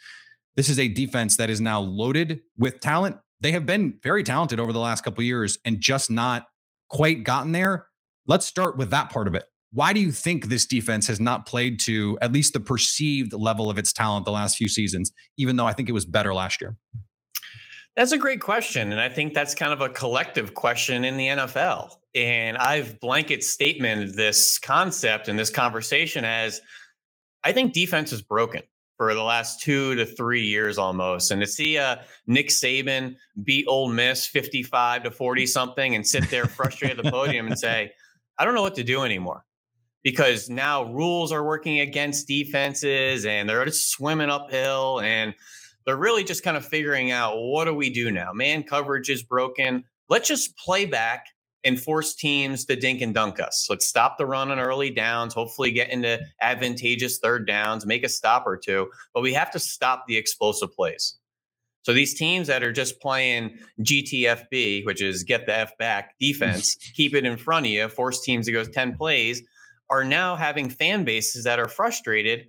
this 0.56 0.68
is 0.68 0.78
a 0.78 0.88
defense 0.88 1.36
that 1.36 1.50
is 1.50 1.60
now 1.60 1.80
loaded 1.80 2.40
with 2.56 2.80
talent. 2.80 3.18
They 3.40 3.52
have 3.52 3.66
been 3.66 3.98
very 4.02 4.22
talented 4.22 4.58
over 4.58 4.72
the 4.72 4.80
last 4.80 5.04
couple 5.04 5.22
years 5.22 5.58
and 5.64 5.80
just 5.80 6.10
not 6.10 6.46
quite 6.88 7.25
gotten 7.25 7.52
there. 7.52 7.86
Let's 8.26 8.46
start 8.46 8.76
with 8.76 8.90
that 8.90 9.10
part 9.10 9.28
of 9.28 9.34
it. 9.34 9.44
Why 9.72 9.92
do 9.92 10.00
you 10.00 10.10
think 10.10 10.46
this 10.46 10.64
defense 10.64 11.06
has 11.08 11.20
not 11.20 11.44
played 11.44 11.78
to 11.80 12.18
at 12.22 12.32
least 12.32 12.54
the 12.54 12.60
perceived 12.60 13.34
level 13.34 13.68
of 13.68 13.76
its 13.76 13.92
talent 13.92 14.25
the 14.25 14.32
last 14.32 14.56
few 14.56 14.68
seasons, 14.68 15.12
even 15.36 15.56
though 15.56 15.66
I 15.66 15.75
think 15.75 15.88
it 15.90 15.92
was 15.92 16.06
better 16.06 16.32
last 16.32 16.62
year? 16.62 16.76
That's 17.94 18.12
a 18.12 18.18
great 18.18 18.40
question. 18.40 18.92
And 18.92 19.00
I 19.00 19.08
think 19.08 19.34
that's 19.34 19.54
kind 19.54 19.72
of 19.72 19.80
a 19.82 19.88
collective 19.88 20.54
question 20.54 21.04
in 21.04 21.16
the 21.16 21.26
NFL. 21.28 21.96
And 22.14 22.56
I've 22.56 22.98
blanket 23.00 23.40
statemented 23.40 24.14
this 24.14 24.58
concept 24.58 25.28
and 25.28 25.38
this 25.38 25.50
conversation 25.50 26.25
as 26.25 26.62
I 27.44 27.52
think 27.52 27.75
defense 27.75 28.12
is 28.12 28.22
broken 28.22 28.62
for 28.97 29.15
the 29.15 29.23
last 29.23 29.61
two 29.61 29.95
to 29.95 30.07
three 30.07 30.45
years 30.45 30.79
almost. 30.79 31.31
And 31.31 31.41
to 31.41 31.47
see 31.47 31.79
uh, 31.79 31.97
Nick 32.26 32.49
Saban 32.49 33.17
beat 33.43 33.67
Ole 33.69 33.88
Miss 33.88 34.26
55 34.26 35.05
to 35.05 35.11
40 35.11 35.47
something 35.47 35.95
and 35.95 36.07
sit 36.07 36.29
there 36.31 36.47
frustrated 36.47 36.99
at 36.99 37.05
the 37.05 37.11
podium 37.11 37.47
and 37.47 37.59
say, 37.59 37.93
I 38.38 38.45
don't 38.45 38.55
know 38.55 38.62
what 38.62 38.75
to 38.76 38.85
do 38.85 39.03
anymore 39.03 39.45
because 40.03 40.49
now 40.49 40.85
rules 40.85 41.33
are 41.33 41.45
working 41.45 41.81
against 41.81 42.29
defenses 42.29 43.26
and 43.26 43.49
they're 43.49 43.65
just 43.65 43.91
swimming 43.91 44.31
uphill 44.31 45.00
and 45.00 45.35
they're 45.85 45.97
really 45.97 46.25
just 46.25 46.43
kind 46.43 46.57
of 46.57 46.65
figuring 46.65 47.11
out 47.11 47.37
what 47.37 47.65
do 47.65 47.75
we 47.75 47.91
do 47.91 48.11
now? 48.11 48.33
Man 48.33 48.62
coverage 48.62 49.11
is 49.11 49.23
broken. 49.23 49.85
Let's 50.09 50.29
just 50.29 50.57
play 50.57 50.85
back 50.85 51.26
and 51.66 51.80
force 51.80 52.14
teams 52.14 52.64
to 52.64 52.76
dink 52.76 53.02
and 53.02 53.12
dunk 53.12 53.40
us. 53.40 53.66
Let's 53.68 53.87
stop 53.87 54.16
the 54.16 54.25
run 54.25 54.52
on 54.52 54.61
early 54.61 54.88
downs, 54.88 55.35
hopefully 55.35 55.73
get 55.73 55.90
into 55.90 56.20
advantageous 56.40 57.18
third 57.18 57.46
downs, 57.46 57.85
make 57.85 58.04
a 58.04 58.08
stop 58.08 58.46
or 58.46 58.56
two, 58.56 58.88
but 59.12 59.23
we 59.23 59.35
have 59.35 59.50
to 59.50 59.58
stop 59.58 60.04
the 60.06 60.16
explosive 60.16 60.73
plays. 60.73 61.18
So 61.82 61.92
these 61.92 62.14
teams 62.14 62.46
that 62.46 62.62
are 62.62 62.73
just 62.73 63.00
playing 63.00 63.58
GTFB, 63.80 64.87
which 64.87 65.02
is 65.02 65.25
get 65.25 65.46
the 65.46 65.56
F 65.56 65.76
back 65.76 66.14
defense, 66.20 66.75
keep 66.94 67.14
it 67.14 67.26
in 67.26 67.37
front 67.37 67.66
of 67.66 67.73
you, 67.73 67.88
force 67.88 68.23
teams 68.23 68.46
to 68.46 68.52
go 68.52 68.64
10 68.64 68.96
plays, 68.96 69.42
are 69.90 70.04
now 70.04 70.37
having 70.37 70.70
fan 70.70 71.04
bases 71.04 71.44
that 71.44 71.58
are 71.58 71.68
frustrated 71.68 72.49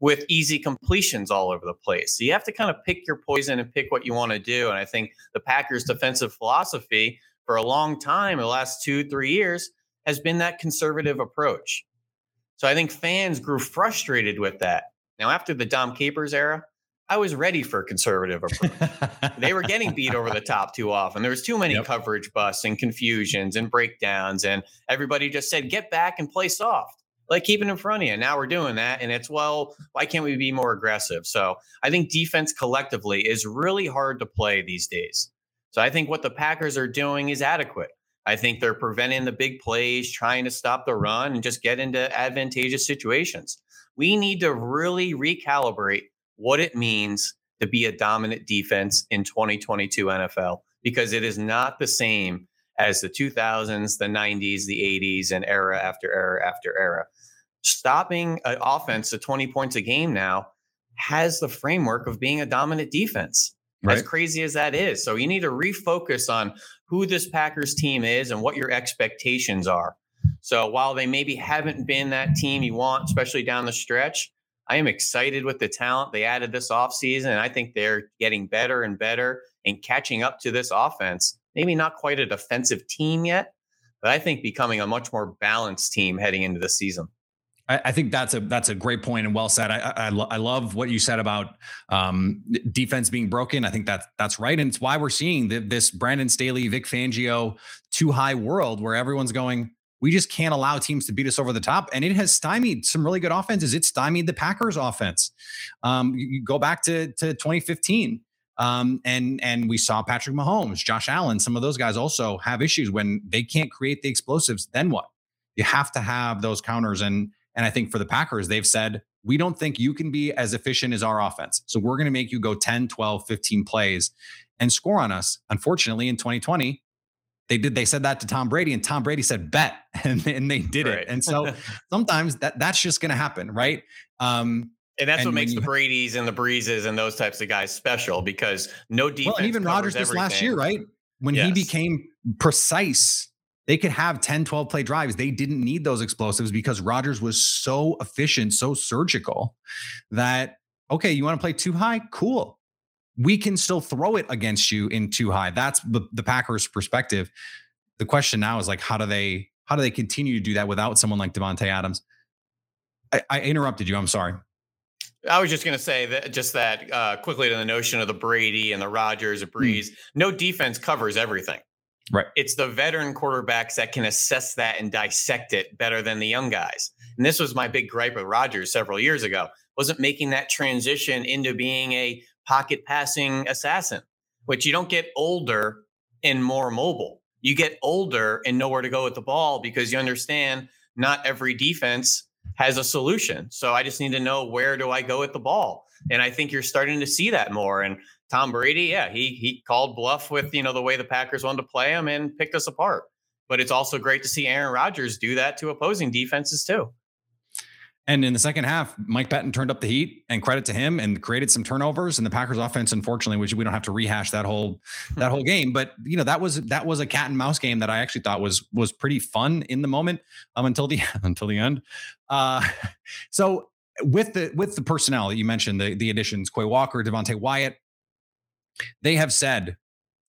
with 0.00 0.24
easy 0.28 0.58
completions 0.58 1.30
all 1.30 1.50
over 1.50 1.64
the 1.64 1.74
place. 1.74 2.16
So 2.16 2.24
you 2.24 2.32
have 2.32 2.44
to 2.44 2.52
kind 2.52 2.68
of 2.68 2.76
pick 2.84 3.06
your 3.06 3.16
poison 3.16 3.58
and 3.58 3.72
pick 3.72 3.86
what 3.90 4.04
you 4.04 4.12
want 4.12 4.32
to 4.32 4.38
do. 4.38 4.68
And 4.68 4.76
I 4.76 4.84
think 4.84 5.12
the 5.32 5.40
Packers' 5.40 5.84
defensive 5.84 6.34
philosophy 6.34 7.20
for 7.46 7.56
a 7.56 7.62
long 7.62 7.98
time, 7.98 8.38
the 8.38 8.46
last 8.46 8.82
two, 8.82 9.08
three 9.08 9.32
years, 9.32 9.70
has 10.06 10.20
been 10.20 10.38
that 10.38 10.58
conservative 10.58 11.20
approach. 11.20 11.84
So 12.56 12.68
I 12.68 12.74
think 12.74 12.90
fans 12.90 13.40
grew 13.40 13.58
frustrated 13.58 14.38
with 14.38 14.60
that. 14.60 14.84
Now, 15.18 15.30
after 15.30 15.54
the 15.54 15.64
Dom 15.64 15.94
Capers 15.94 16.34
era, 16.34 16.64
I 17.08 17.18
was 17.18 17.34
ready 17.34 17.62
for 17.62 17.80
a 17.80 17.84
conservative 17.84 18.42
approach. 18.42 18.72
they 19.38 19.52
were 19.52 19.62
getting 19.62 19.92
beat 19.92 20.14
over 20.14 20.30
the 20.30 20.40
top 20.40 20.74
too 20.74 20.90
often. 20.90 21.22
There 21.22 21.30
was 21.30 21.42
too 21.42 21.58
many 21.58 21.74
yep. 21.74 21.84
coverage 21.84 22.32
busts 22.32 22.64
and 22.64 22.78
confusions 22.78 23.56
and 23.56 23.70
breakdowns, 23.70 24.44
and 24.44 24.62
everybody 24.88 25.28
just 25.28 25.50
said, 25.50 25.68
"Get 25.68 25.90
back 25.90 26.14
and 26.18 26.30
play 26.30 26.48
soft." 26.48 27.04
like 27.30 27.44
keep 27.44 27.62
it 27.62 27.68
in 27.68 27.76
front 27.76 28.02
of 28.02 28.08
you. 28.08 28.16
Now 28.16 28.36
we're 28.36 28.46
doing 28.46 28.76
that. 28.76 29.00
And 29.00 29.10
it's, 29.10 29.30
well, 29.30 29.74
why 29.92 30.06
can't 30.06 30.24
we 30.24 30.36
be 30.36 30.52
more 30.52 30.72
aggressive? 30.72 31.26
So 31.26 31.56
I 31.82 31.90
think 31.90 32.10
defense 32.10 32.52
collectively 32.52 33.20
is 33.22 33.46
really 33.46 33.86
hard 33.86 34.20
to 34.20 34.26
play 34.26 34.62
these 34.62 34.86
days. 34.86 35.30
So 35.74 35.82
I 35.82 35.90
think 35.90 36.08
what 36.08 36.22
the 36.22 36.30
Packers 36.30 36.78
are 36.78 36.86
doing 36.86 37.30
is 37.30 37.42
adequate. 37.42 37.90
I 38.26 38.36
think 38.36 38.60
they're 38.60 38.74
preventing 38.74 39.24
the 39.24 39.32
big 39.32 39.58
plays, 39.58 40.12
trying 40.12 40.44
to 40.44 40.50
stop 40.52 40.86
the 40.86 40.94
run 40.94 41.32
and 41.32 41.42
just 41.42 41.62
get 41.62 41.80
into 41.80 42.16
advantageous 42.16 42.86
situations. 42.86 43.60
We 43.96 44.16
need 44.16 44.38
to 44.38 44.54
really 44.54 45.14
recalibrate 45.14 46.02
what 46.36 46.60
it 46.60 46.76
means 46.76 47.34
to 47.60 47.66
be 47.66 47.86
a 47.86 47.96
dominant 47.96 48.46
defense 48.46 49.04
in 49.10 49.24
2022 49.24 50.06
NFL 50.06 50.58
because 50.84 51.12
it 51.12 51.24
is 51.24 51.38
not 51.38 51.80
the 51.80 51.88
same 51.88 52.46
as 52.78 53.00
the 53.00 53.08
2000s, 53.08 53.98
the 53.98 54.04
90s, 54.04 54.66
the 54.66 54.80
80s, 54.80 55.32
and 55.32 55.44
era 55.44 55.76
after 55.76 56.08
era 56.12 56.46
after 56.46 56.78
era. 56.78 57.06
Stopping 57.62 58.38
an 58.44 58.58
offense 58.60 59.10
to 59.10 59.18
20 59.18 59.48
points 59.48 59.74
a 59.74 59.80
game 59.80 60.12
now 60.12 60.46
has 60.98 61.40
the 61.40 61.48
framework 61.48 62.06
of 62.06 62.20
being 62.20 62.40
a 62.40 62.46
dominant 62.46 62.92
defense. 62.92 63.53
Right. 63.84 63.98
As 63.98 64.02
crazy 64.02 64.42
as 64.42 64.54
that 64.54 64.74
is. 64.74 65.04
So 65.04 65.14
you 65.14 65.26
need 65.26 65.40
to 65.40 65.50
refocus 65.50 66.32
on 66.32 66.54
who 66.86 67.06
this 67.06 67.28
Packers 67.28 67.74
team 67.74 68.02
is 68.02 68.30
and 68.30 68.40
what 68.40 68.56
your 68.56 68.70
expectations 68.70 69.66
are. 69.66 69.96
So 70.40 70.66
while 70.68 70.94
they 70.94 71.06
maybe 71.06 71.34
haven't 71.34 71.86
been 71.86 72.10
that 72.10 72.34
team 72.34 72.62
you 72.62 72.74
want, 72.74 73.04
especially 73.04 73.42
down 73.42 73.66
the 73.66 73.72
stretch, 73.72 74.32
I 74.68 74.76
am 74.76 74.86
excited 74.86 75.44
with 75.44 75.58
the 75.58 75.68
talent 75.68 76.12
they 76.12 76.24
added 76.24 76.50
this 76.50 76.70
offseason. 76.70 77.26
And 77.26 77.40
I 77.40 77.48
think 77.48 77.74
they're 77.74 78.10
getting 78.18 78.46
better 78.46 78.82
and 78.82 78.98
better 78.98 79.42
and 79.66 79.82
catching 79.82 80.22
up 80.22 80.40
to 80.40 80.50
this 80.50 80.70
offense 80.70 81.38
maybe 81.54 81.74
not 81.74 81.96
quite 81.96 82.20
a 82.20 82.26
defensive 82.26 82.86
team 82.86 83.24
yet, 83.24 83.54
but 84.02 84.10
I 84.10 84.18
think 84.18 84.42
becoming 84.42 84.80
a 84.80 84.86
much 84.86 85.12
more 85.12 85.34
balanced 85.40 85.92
team 85.92 86.18
heading 86.18 86.42
into 86.42 86.60
the 86.60 86.68
season. 86.68 87.08
I, 87.66 87.92
think 87.92 88.12
that's 88.12 88.34
a 88.34 88.40
that's 88.40 88.68
a 88.68 88.74
great 88.74 89.02
point 89.02 89.26
and 89.26 89.34
well 89.34 89.48
said. 89.48 89.70
I 89.70 89.92
I, 89.96 90.08
I 90.08 90.36
love 90.36 90.74
what 90.74 90.90
you 90.90 90.98
said 90.98 91.18
about 91.18 91.54
um, 91.88 92.42
defense 92.72 93.08
being 93.08 93.28
broken. 93.30 93.64
I 93.64 93.70
think 93.70 93.86
that 93.86 94.04
that's 94.18 94.38
right, 94.38 94.58
and 94.58 94.68
it's 94.68 94.80
why 94.80 94.98
we're 94.98 95.10
seeing 95.10 95.48
the, 95.48 95.60
this 95.60 95.90
Brandon 95.90 96.28
Staley, 96.28 96.68
Vic 96.68 96.84
Fangio, 96.84 97.56
two 97.90 98.12
high 98.12 98.34
world 98.34 98.80
where 98.82 98.94
everyone's 98.94 99.32
going. 99.32 99.70
We 100.02 100.10
just 100.10 100.30
can't 100.30 100.52
allow 100.52 100.76
teams 100.78 101.06
to 101.06 101.12
beat 101.12 101.26
us 101.26 101.38
over 101.38 101.54
the 101.54 101.60
top, 101.60 101.88
and 101.94 102.04
it 102.04 102.12
has 102.16 102.32
stymied 102.32 102.84
some 102.84 103.02
really 103.02 103.20
good 103.20 103.32
offenses. 103.32 103.72
It 103.72 103.86
stymied 103.86 104.26
the 104.26 104.34
Packers 104.34 104.76
offense. 104.76 105.32
Um, 105.82 106.14
you 106.14 106.42
go 106.44 106.58
back 106.58 106.82
to 106.82 107.12
to 107.12 107.32
2015 107.32 108.20
Um, 108.58 109.00
and 109.06 109.42
and 109.42 109.70
we 109.70 109.78
saw 109.78 110.02
Patrick 110.02 110.36
Mahomes, 110.36 110.84
Josh 110.84 111.08
Allen, 111.08 111.40
some 111.40 111.56
of 111.56 111.62
those 111.62 111.78
guys 111.78 111.96
also 111.96 112.36
have 112.38 112.60
issues 112.60 112.90
when 112.90 113.22
they 113.26 113.42
can't 113.42 113.70
create 113.70 114.02
the 114.02 114.10
explosives. 114.10 114.66
Then 114.66 114.90
what? 114.90 115.06
You 115.56 115.64
have 115.64 115.90
to 115.92 116.00
have 116.00 116.42
those 116.42 116.60
counters. 116.60 117.00
And 117.00 117.30
and 117.56 117.64
I 117.64 117.70
think 117.70 117.90
for 117.90 117.98
the 117.98 118.06
Packers, 118.06 118.48
they've 118.48 118.66
said, 118.66 119.02
we 119.24 119.36
don't 119.36 119.58
think 119.58 119.78
you 119.78 119.94
can 119.94 120.10
be 120.10 120.32
as 120.32 120.54
efficient 120.54 120.92
as 120.92 121.02
our 121.02 121.20
offense. 121.20 121.62
So 121.66 121.80
we're 121.80 121.96
going 121.96 122.06
to 122.06 122.10
make 122.10 122.30
you 122.30 122.40
go 122.40 122.54
10, 122.54 122.88
12, 122.88 123.26
15 123.26 123.64
plays 123.64 124.10
and 124.60 124.72
score 124.72 125.00
on 125.00 125.12
us. 125.12 125.38
Unfortunately, 125.50 126.08
in 126.08 126.16
2020, 126.16 126.82
they 127.48 127.58
did 127.58 127.74
they 127.74 127.84
said 127.84 128.02
that 128.04 128.20
to 128.20 128.26
Tom 128.26 128.48
Brady 128.48 128.72
and 128.72 128.82
Tom 128.82 129.02
Brady 129.02 129.22
said 129.22 129.50
bet 129.50 129.74
and, 130.04 130.26
and 130.26 130.50
they 130.50 130.60
did 130.60 130.86
right. 130.86 130.98
it. 130.98 131.08
And 131.08 131.22
so 131.22 131.52
sometimes 131.92 132.36
that 132.36 132.58
that's 132.58 132.80
just 132.80 133.00
going 133.00 133.10
to 133.10 133.16
happen, 133.16 133.50
right? 133.50 133.82
Um 134.20 134.70
and 134.98 135.08
that's 135.08 135.22
and 135.22 135.28
what 135.28 135.34
makes 135.34 135.54
the 135.54 135.60
Brady's 135.60 136.14
and 136.14 136.26
the 136.26 136.32
Breezes 136.32 136.86
and 136.86 136.96
those 136.96 137.16
types 137.16 137.40
of 137.40 137.48
guys 137.48 137.74
special 137.74 138.22
because 138.22 138.68
no 138.88 139.10
defense. 139.10 139.36
Well, 139.38 139.46
even 139.46 139.64
Rodgers 139.64 139.94
this 139.94 140.14
last 140.14 140.40
year, 140.40 140.54
right? 140.54 140.80
When 141.18 141.34
yes. 141.34 141.46
he 141.46 141.52
became 141.52 142.06
precise, 142.38 143.28
they 143.66 143.76
could 143.76 143.92
have 143.92 144.20
10, 144.20 144.44
12 144.44 144.68
play 144.68 144.82
drives. 144.82 145.16
They 145.16 145.30
didn't 145.30 145.60
need 145.60 145.84
those 145.84 146.00
explosives 146.00 146.50
because 146.52 146.80
Rodgers 146.80 147.20
was 147.20 147.42
so 147.42 147.96
efficient, 148.00 148.52
so 148.52 148.74
surgical 148.74 149.54
that, 150.10 150.58
okay, 150.90 151.12
you 151.12 151.24
want 151.24 151.38
to 151.38 151.42
play 151.42 151.52
two 151.52 151.72
high? 151.72 152.00
Cool 152.10 152.58
we 153.16 153.38
can 153.38 153.56
still 153.56 153.80
throw 153.80 154.16
it 154.16 154.26
against 154.28 154.72
you 154.72 154.88
in 154.88 155.10
two 155.10 155.30
high. 155.30 155.50
That's 155.50 155.80
the, 155.80 156.02
the 156.12 156.22
Packers' 156.22 156.66
perspective. 156.66 157.30
The 157.98 158.06
question 158.06 158.40
now 158.40 158.58
is 158.58 158.68
like, 158.68 158.80
how 158.80 158.98
do 158.98 159.06
they 159.06 159.50
how 159.66 159.76
do 159.76 159.82
they 159.82 159.90
continue 159.90 160.34
to 160.34 160.40
do 160.40 160.54
that 160.54 160.68
without 160.68 160.98
someone 160.98 161.18
like 161.18 161.32
Davante 161.32 161.66
Adams? 161.66 162.02
I, 163.12 163.22
I 163.30 163.40
interrupted 163.40 163.88
you. 163.88 163.96
I'm 163.96 164.06
sorry. 164.06 164.34
I 165.28 165.40
was 165.40 165.48
just 165.48 165.64
going 165.64 165.76
to 165.76 165.82
say 165.82 166.04
that 166.06 166.32
just 166.32 166.52
that 166.52 166.92
uh, 166.92 167.16
quickly 167.16 167.48
to 167.48 167.56
the 167.56 167.64
notion 167.64 167.98
of 168.00 168.08
the 168.08 168.14
Brady 168.14 168.72
and 168.72 168.82
the 168.82 168.88
Rodgers, 168.88 169.40
a 169.40 169.46
hmm. 169.46 169.56
Brees. 169.56 169.86
Mm. 169.86 169.96
No 170.16 170.30
defense 170.30 170.76
covers 170.76 171.16
everything. 171.16 171.60
Right. 172.12 172.26
It's 172.36 172.54
the 172.54 172.68
veteran 172.68 173.14
quarterbacks 173.14 173.76
that 173.76 173.92
can 173.92 174.04
assess 174.04 174.54
that 174.54 174.78
and 174.78 174.92
dissect 174.92 175.52
it 175.52 175.76
better 175.78 176.02
than 176.02 176.18
the 176.18 176.26
young 176.26 176.50
guys. 176.50 176.90
And 177.16 177.24
this 177.24 177.40
was 177.40 177.54
my 177.54 177.66
big 177.66 177.88
gripe 177.88 178.14
with 178.14 178.24
Rodgers 178.24 178.72
several 178.72 179.00
years 179.00 179.22
ago. 179.22 179.48
Wasn't 179.78 179.98
making 179.98 180.30
that 180.30 180.50
transition 180.50 181.24
into 181.24 181.54
being 181.54 181.92
a 181.92 182.22
pocket 182.46 182.84
passing 182.84 183.48
assassin, 183.48 184.02
which 184.44 184.66
you 184.66 184.72
don't 184.72 184.88
get 184.88 185.10
older 185.16 185.78
and 186.22 186.44
more 186.44 186.70
mobile. 186.70 187.22
You 187.40 187.54
get 187.54 187.78
older 187.82 188.40
and 188.46 188.58
know 188.58 188.68
where 188.68 188.82
to 188.82 188.88
go 188.88 189.04
with 189.04 189.14
the 189.14 189.22
ball 189.22 189.60
because 189.60 189.92
you 189.92 189.98
understand 189.98 190.68
not 190.96 191.24
every 191.26 191.54
defense 191.54 192.24
has 192.56 192.76
a 192.76 192.84
solution. 192.84 193.50
So 193.50 193.72
I 193.72 193.82
just 193.82 194.00
need 194.00 194.12
to 194.12 194.20
know 194.20 194.44
where 194.44 194.76
do 194.76 194.90
I 194.90 195.02
go 195.02 195.20
with 195.20 195.32
the 195.32 195.40
ball. 195.40 195.86
And 196.10 196.20
I 196.20 196.30
think 196.30 196.52
you're 196.52 196.62
starting 196.62 197.00
to 197.00 197.06
see 197.06 197.30
that 197.30 197.52
more. 197.52 197.82
And 197.82 197.98
Tom 198.30 198.52
Brady, 198.52 198.84
yeah, 198.84 199.10
he 199.10 199.28
he 199.28 199.62
called 199.66 199.96
bluff 199.96 200.30
with 200.30 200.54
you 200.54 200.62
know 200.62 200.72
the 200.72 200.82
way 200.82 200.96
the 200.96 201.04
Packers 201.04 201.44
wanted 201.44 201.62
to 201.62 201.68
play 201.68 201.90
him 201.90 202.08
and 202.08 202.36
picked 202.36 202.54
us 202.54 202.66
apart. 202.66 203.04
But 203.48 203.60
it's 203.60 203.70
also 203.70 203.98
great 203.98 204.22
to 204.22 204.28
see 204.28 204.46
Aaron 204.46 204.72
Rodgers 204.72 205.18
do 205.18 205.34
that 205.34 205.58
to 205.58 205.70
opposing 205.70 206.10
defenses 206.10 206.64
too. 206.64 206.90
And 208.06 208.22
in 208.22 208.34
the 208.34 208.38
second 208.38 208.64
half, 208.64 208.94
Mike 209.06 209.30
Pettine 209.30 209.52
turned 209.52 209.70
up 209.70 209.80
the 209.80 209.86
heat 209.86 210.24
and 210.28 210.42
credit 210.42 210.66
to 210.66 210.74
him 210.74 211.00
and 211.00 211.22
created 211.22 211.50
some 211.50 211.64
turnovers. 211.64 212.18
And 212.18 212.26
the 212.26 212.30
Packers 212.30 212.58
offense, 212.58 212.92
unfortunately, 212.92 213.38
which 213.38 213.54
we 213.54 213.64
don't 213.64 213.72
have 213.72 213.82
to 213.82 213.92
rehash 213.92 214.30
that 214.32 214.44
whole 214.44 214.80
that 215.16 215.30
whole 215.30 215.42
game. 215.42 215.72
But 215.72 215.92
you 216.04 216.18
know, 216.18 216.24
that 216.24 216.40
was 216.40 216.60
that 216.62 216.84
was 216.84 217.00
a 217.00 217.06
cat 217.06 217.28
and 217.28 217.38
mouse 217.38 217.58
game 217.58 217.78
that 217.78 217.88
I 217.88 217.98
actually 217.98 218.20
thought 218.20 218.42
was 218.42 218.66
was 218.72 218.92
pretty 218.92 219.18
fun 219.18 219.62
in 219.62 219.80
the 219.80 219.88
moment 219.88 220.20
um, 220.54 220.66
until 220.66 220.86
the 220.86 221.00
until 221.22 221.46
the 221.46 221.58
end. 221.58 221.80
Uh, 222.28 222.62
so 223.30 223.70
with 224.02 224.34
the 224.34 224.52
with 224.54 224.76
the 224.76 224.82
personnel 224.82 225.30
that 225.30 225.36
you 225.36 225.46
mentioned, 225.46 225.80
the 225.80 225.94
the 225.94 226.10
additions, 226.10 226.50
Quay 226.50 226.64
Walker, 226.64 227.02
Devonte 227.02 227.34
Wyatt, 227.34 227.78
they 229.02 229.16
have 229.16 229.32
said 229.32 229.76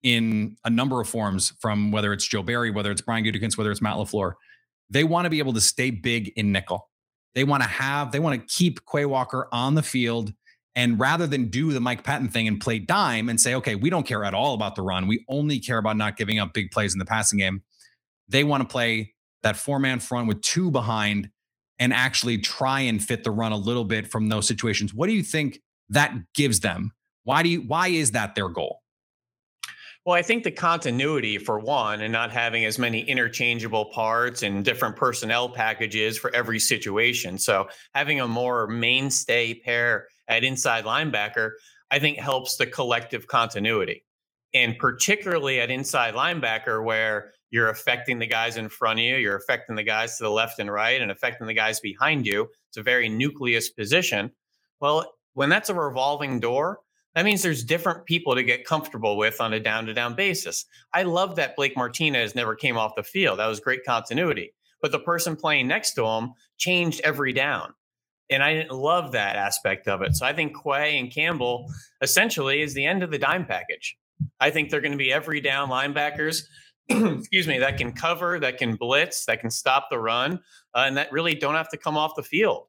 in 0.04 0.58
a 0.66 0.70
number 0.70 1.00
of 1.00 1.08
forms, 1.08 1.54
from 1.60 1.92
whether 1.92 2.12
it's 2.12 2.28
Joe 2.28 2.44
Barry, 2.44 2.72
whether 2.72 2.92
it's 2.92 3.02
Brian 3.02 3.24
Gutekunst, 3.24 3.58
whether 3.58 3.72
it's 3.72 3.82
Matt 3.82 3.96
LaFleur, 3.96 4.34
they 4.90 5.04
want 5.04 5.26
to 5.26 5.30
be 5.30 5.40
able 5.40 5.54
to 5.54 5.62
stay 5.62 5.92
big 5.92 6.34
in 6.36 6.52
nickel 6.52 6.90
they 7.36 7.44
want 7.44 7.64
to 7.64 7.70
have, 7.70 8.12
they 8.12 8.20
want 8.20 8.40
to 8.40 8.54
keep 8.54 8.80
Quay 8.86 9.06
Walker 9.06 9.48
on 9.52 9.76
the 9.76 9.84
field. 9.84 10.34
And 10.76 11.00
rather 11.00 11.28
than 11.28 11.50
do 11.50 11.72
the 11.72 11.80
Mike 11.80 12.04
Pettine 12.04 12.32
thing 12.32 12.48
and 12.48 12.60
play 12.60 12.80
dime 12.80 13.30
and 13.30 13.40
say, 13.40 13.56
okay, 13.56 13.76
we 13.76 13.90
don't 13.90 14.08
care 14.08 14.24
at 14.24 14.34
all 14.34 14.54
about 14.54 14.76
the 14.76 14.82
run, 14.82 15.08
we 15.08 15.24
only 15.30 15.60
care 15.60 15.78
about 15.78 15.98
not 15.98 16.18
giving 16.18 16.40
up 16.40 16.54
big 16.54 16.72
plays 16.72 16.94
in 16.94 17.00
the 17.00 17.06
passing 17.06 17.40
game, 17.40 17.62
they 18.28 18.44
want 18.44 18.62
to 18.62 18.68
play 18.68 19.14
that 19.44 19.56
four 19.56 19.78
man 19.78 20.00
front 20.00 20.28
with 20.28 20.42
two 20.42 20.72
behind 20.72 21.30
and 21.80 21.94
actually 21.94 22.38
try 22.38 22.80
and 22.80 23.04
fit 23.04 23.24
the 23.24 23.32
run 23.32 23.52
a 23.52 23.58
little 23.58 23.84
bit 23.84 24.08
from 24.08 24.30
those 24.30 24.48
situations. 24.48 24.94
What 24.94 25.08
do 25.08 25.14
you 25.14 25.24
think 25.24 25.60
that 25.90 26.14
gives 26.34 26.62
them? 26.62 26.92
Why 27.24 27.44
do 27.44 27.50
you, 27.50 27.62
why 27.62 27.88
is 27.88 28.12
that 28.12 28.36
their 28.36 28.50
goal? 28.50 28.82
Well, 30.06 30.16
I 30.16 30.22
think 30.22 30.44
the 30.44 30.52
continuity 30.52 31.38
for 31.38 31.60
one, 31.60 32.02
and 32.02 32.12
not 32.12 32.30
having 32.30 32.66
as 32.66 32.78
many 32.78 33.00
interchangeable 33.00 33.86
parts 33.86 34.44
and 34.44 34.66
different 34.66 34.98
personnel 34.98 35.48
packages 35.48 36.18
for 36.18 36.30
every 36.36 36.60
situation. 36.60 37.38
So 37.38 37.70
having 37.94 38.20
a 38.20 38.28
more 38.28 38.68
mainstay 38.68 39.54
pair 39.54 40.08
at 40.28 40.44
inside 40.44 40.84
linebacker, 40.84 41.52
I 41.90 42.00
think 42.00 42.18
helps 42.18 42.58
the 42.58 42.66
collective 42.66 43.28
continuity. 43.28 44.04
And 44.54 44.78
particularly 44.78 45.62
at 45.62 45.72
inside 45.72 46.16
linebacker, 46.16 46.84
where 46.84 47.32
you're 47.50 47.70
affecting 47.70 48.20
the 48.20 48.28
guys 48.28 48.58
in 48.58 48.68
front 48.68 49.00
of 49.00 49.06
you, 49.06 49.16
you're 49.16 49.38
affecting 49.38 49.76
the 49.76 49.84
guys 49.84 50.18
to 50.18 50.24
the 50.24 50.30
left 50.30 50.60
and 50.60 50.70
right, 50.70 51.02
and 51.02 51.12
affecting 51.12 51.48
the 51.48 51.54
guys 51.54 51.80
behind 51.80 52.26
you. 52.26 52.50
It's 52.68 52.78
a 52.78 52.84
very 52.84 53.08
nucleus 53.08 53.70
position. 53.70 54.32
Well, 54.82 55.14
when 55.34 55.48
that's 55.48 55.70
a 55.70 55.74
revolving 55.74 56.42
door, 56.42 56.80
that 57.16 57.26
means 57.26 57.42
there's 57.42 57.64
different 57.64 58.06
people 58.06 58.36
to 58.36 58.44
get 58.44 58.66
comfortable 58.66 59.18
with 59.18 59.40
on 59.40 59.54
a 59.54 59.60
down 59.60 59.86
to 59.86 59.94
down 59.94 60.16
basis. 60.16 60.66
I 60.94 61.04
love 61.04 61.36
that 61.36 61.56
Blake 61.56 61.78
Martinez 61.78 62.36
never 62.36 62.56
came 62.56 62.78
off 62.78 62.96
the 62.96 63.04
field. 63.04 63.40
That 63.40 63.48
was 63.48 63.60
great 63.60 63.86
continuity. 63.86 64.54
But 64.82 64.92
the 64.92 65.00
person 65.00 65.36
playing 65.36 65.68
next 65.68 65.94
to 65.94 66.06
him 66.06 66.34
changed 66.58 67.02
every 67.04 67.32
down. 67.32 67.74
And 68.30 68.42
I 68.42 68.54
didn't 68.54 68.72
love 68.72 69.12
that 69.12 69.36
aspect 69.36 69.88
of 69.88 70.02
it. 70.02 70.16
So 70.16 70.26
I 70.26 70.34
think 70.34 70.56
Quay 70.62 70.98
and 70.98 71.12
Campbell 71.12 71.72
essentially 72.02 72.62
is 72.62 72.74
the 72.74 72.86
end 72.86 73.04
of 73.04 73.12
the 73.12 73.20
dime 73.20 73.46
package. 73.46 73.98
I 74.40 74.50
think 74.50 74.70
they're 74.70 74.82
going 74.82 74.94
to 74.94 74.98
be 74.98 75.14
every 75.14 75.40
down 75.40 75.70
linebackers, 75.70 76.44
excuse 76.90 77.48
me, 77.48 77.60
that 77.60 77.78
can 77.78 77.92
cover, 77.92 78.40
that 78.40 78.58
can 78.58 78.76
blitz, 78.76 79.26
that 79.26 79.40
can 79.40 79.52
stop 79.52 79.90
the 79.90 80.00
run, 80.00 80.40
uh, 80.74 80.86
and 80.88 80.98
that 80.98 81.12
really 81.12 81.36
don't 81.36 81.56
have 81.56 81.70
to 81.70 81.78
come 81.78 81.98
off 81.98 82.16
the 82.16 82.24
field. 82.24 82.68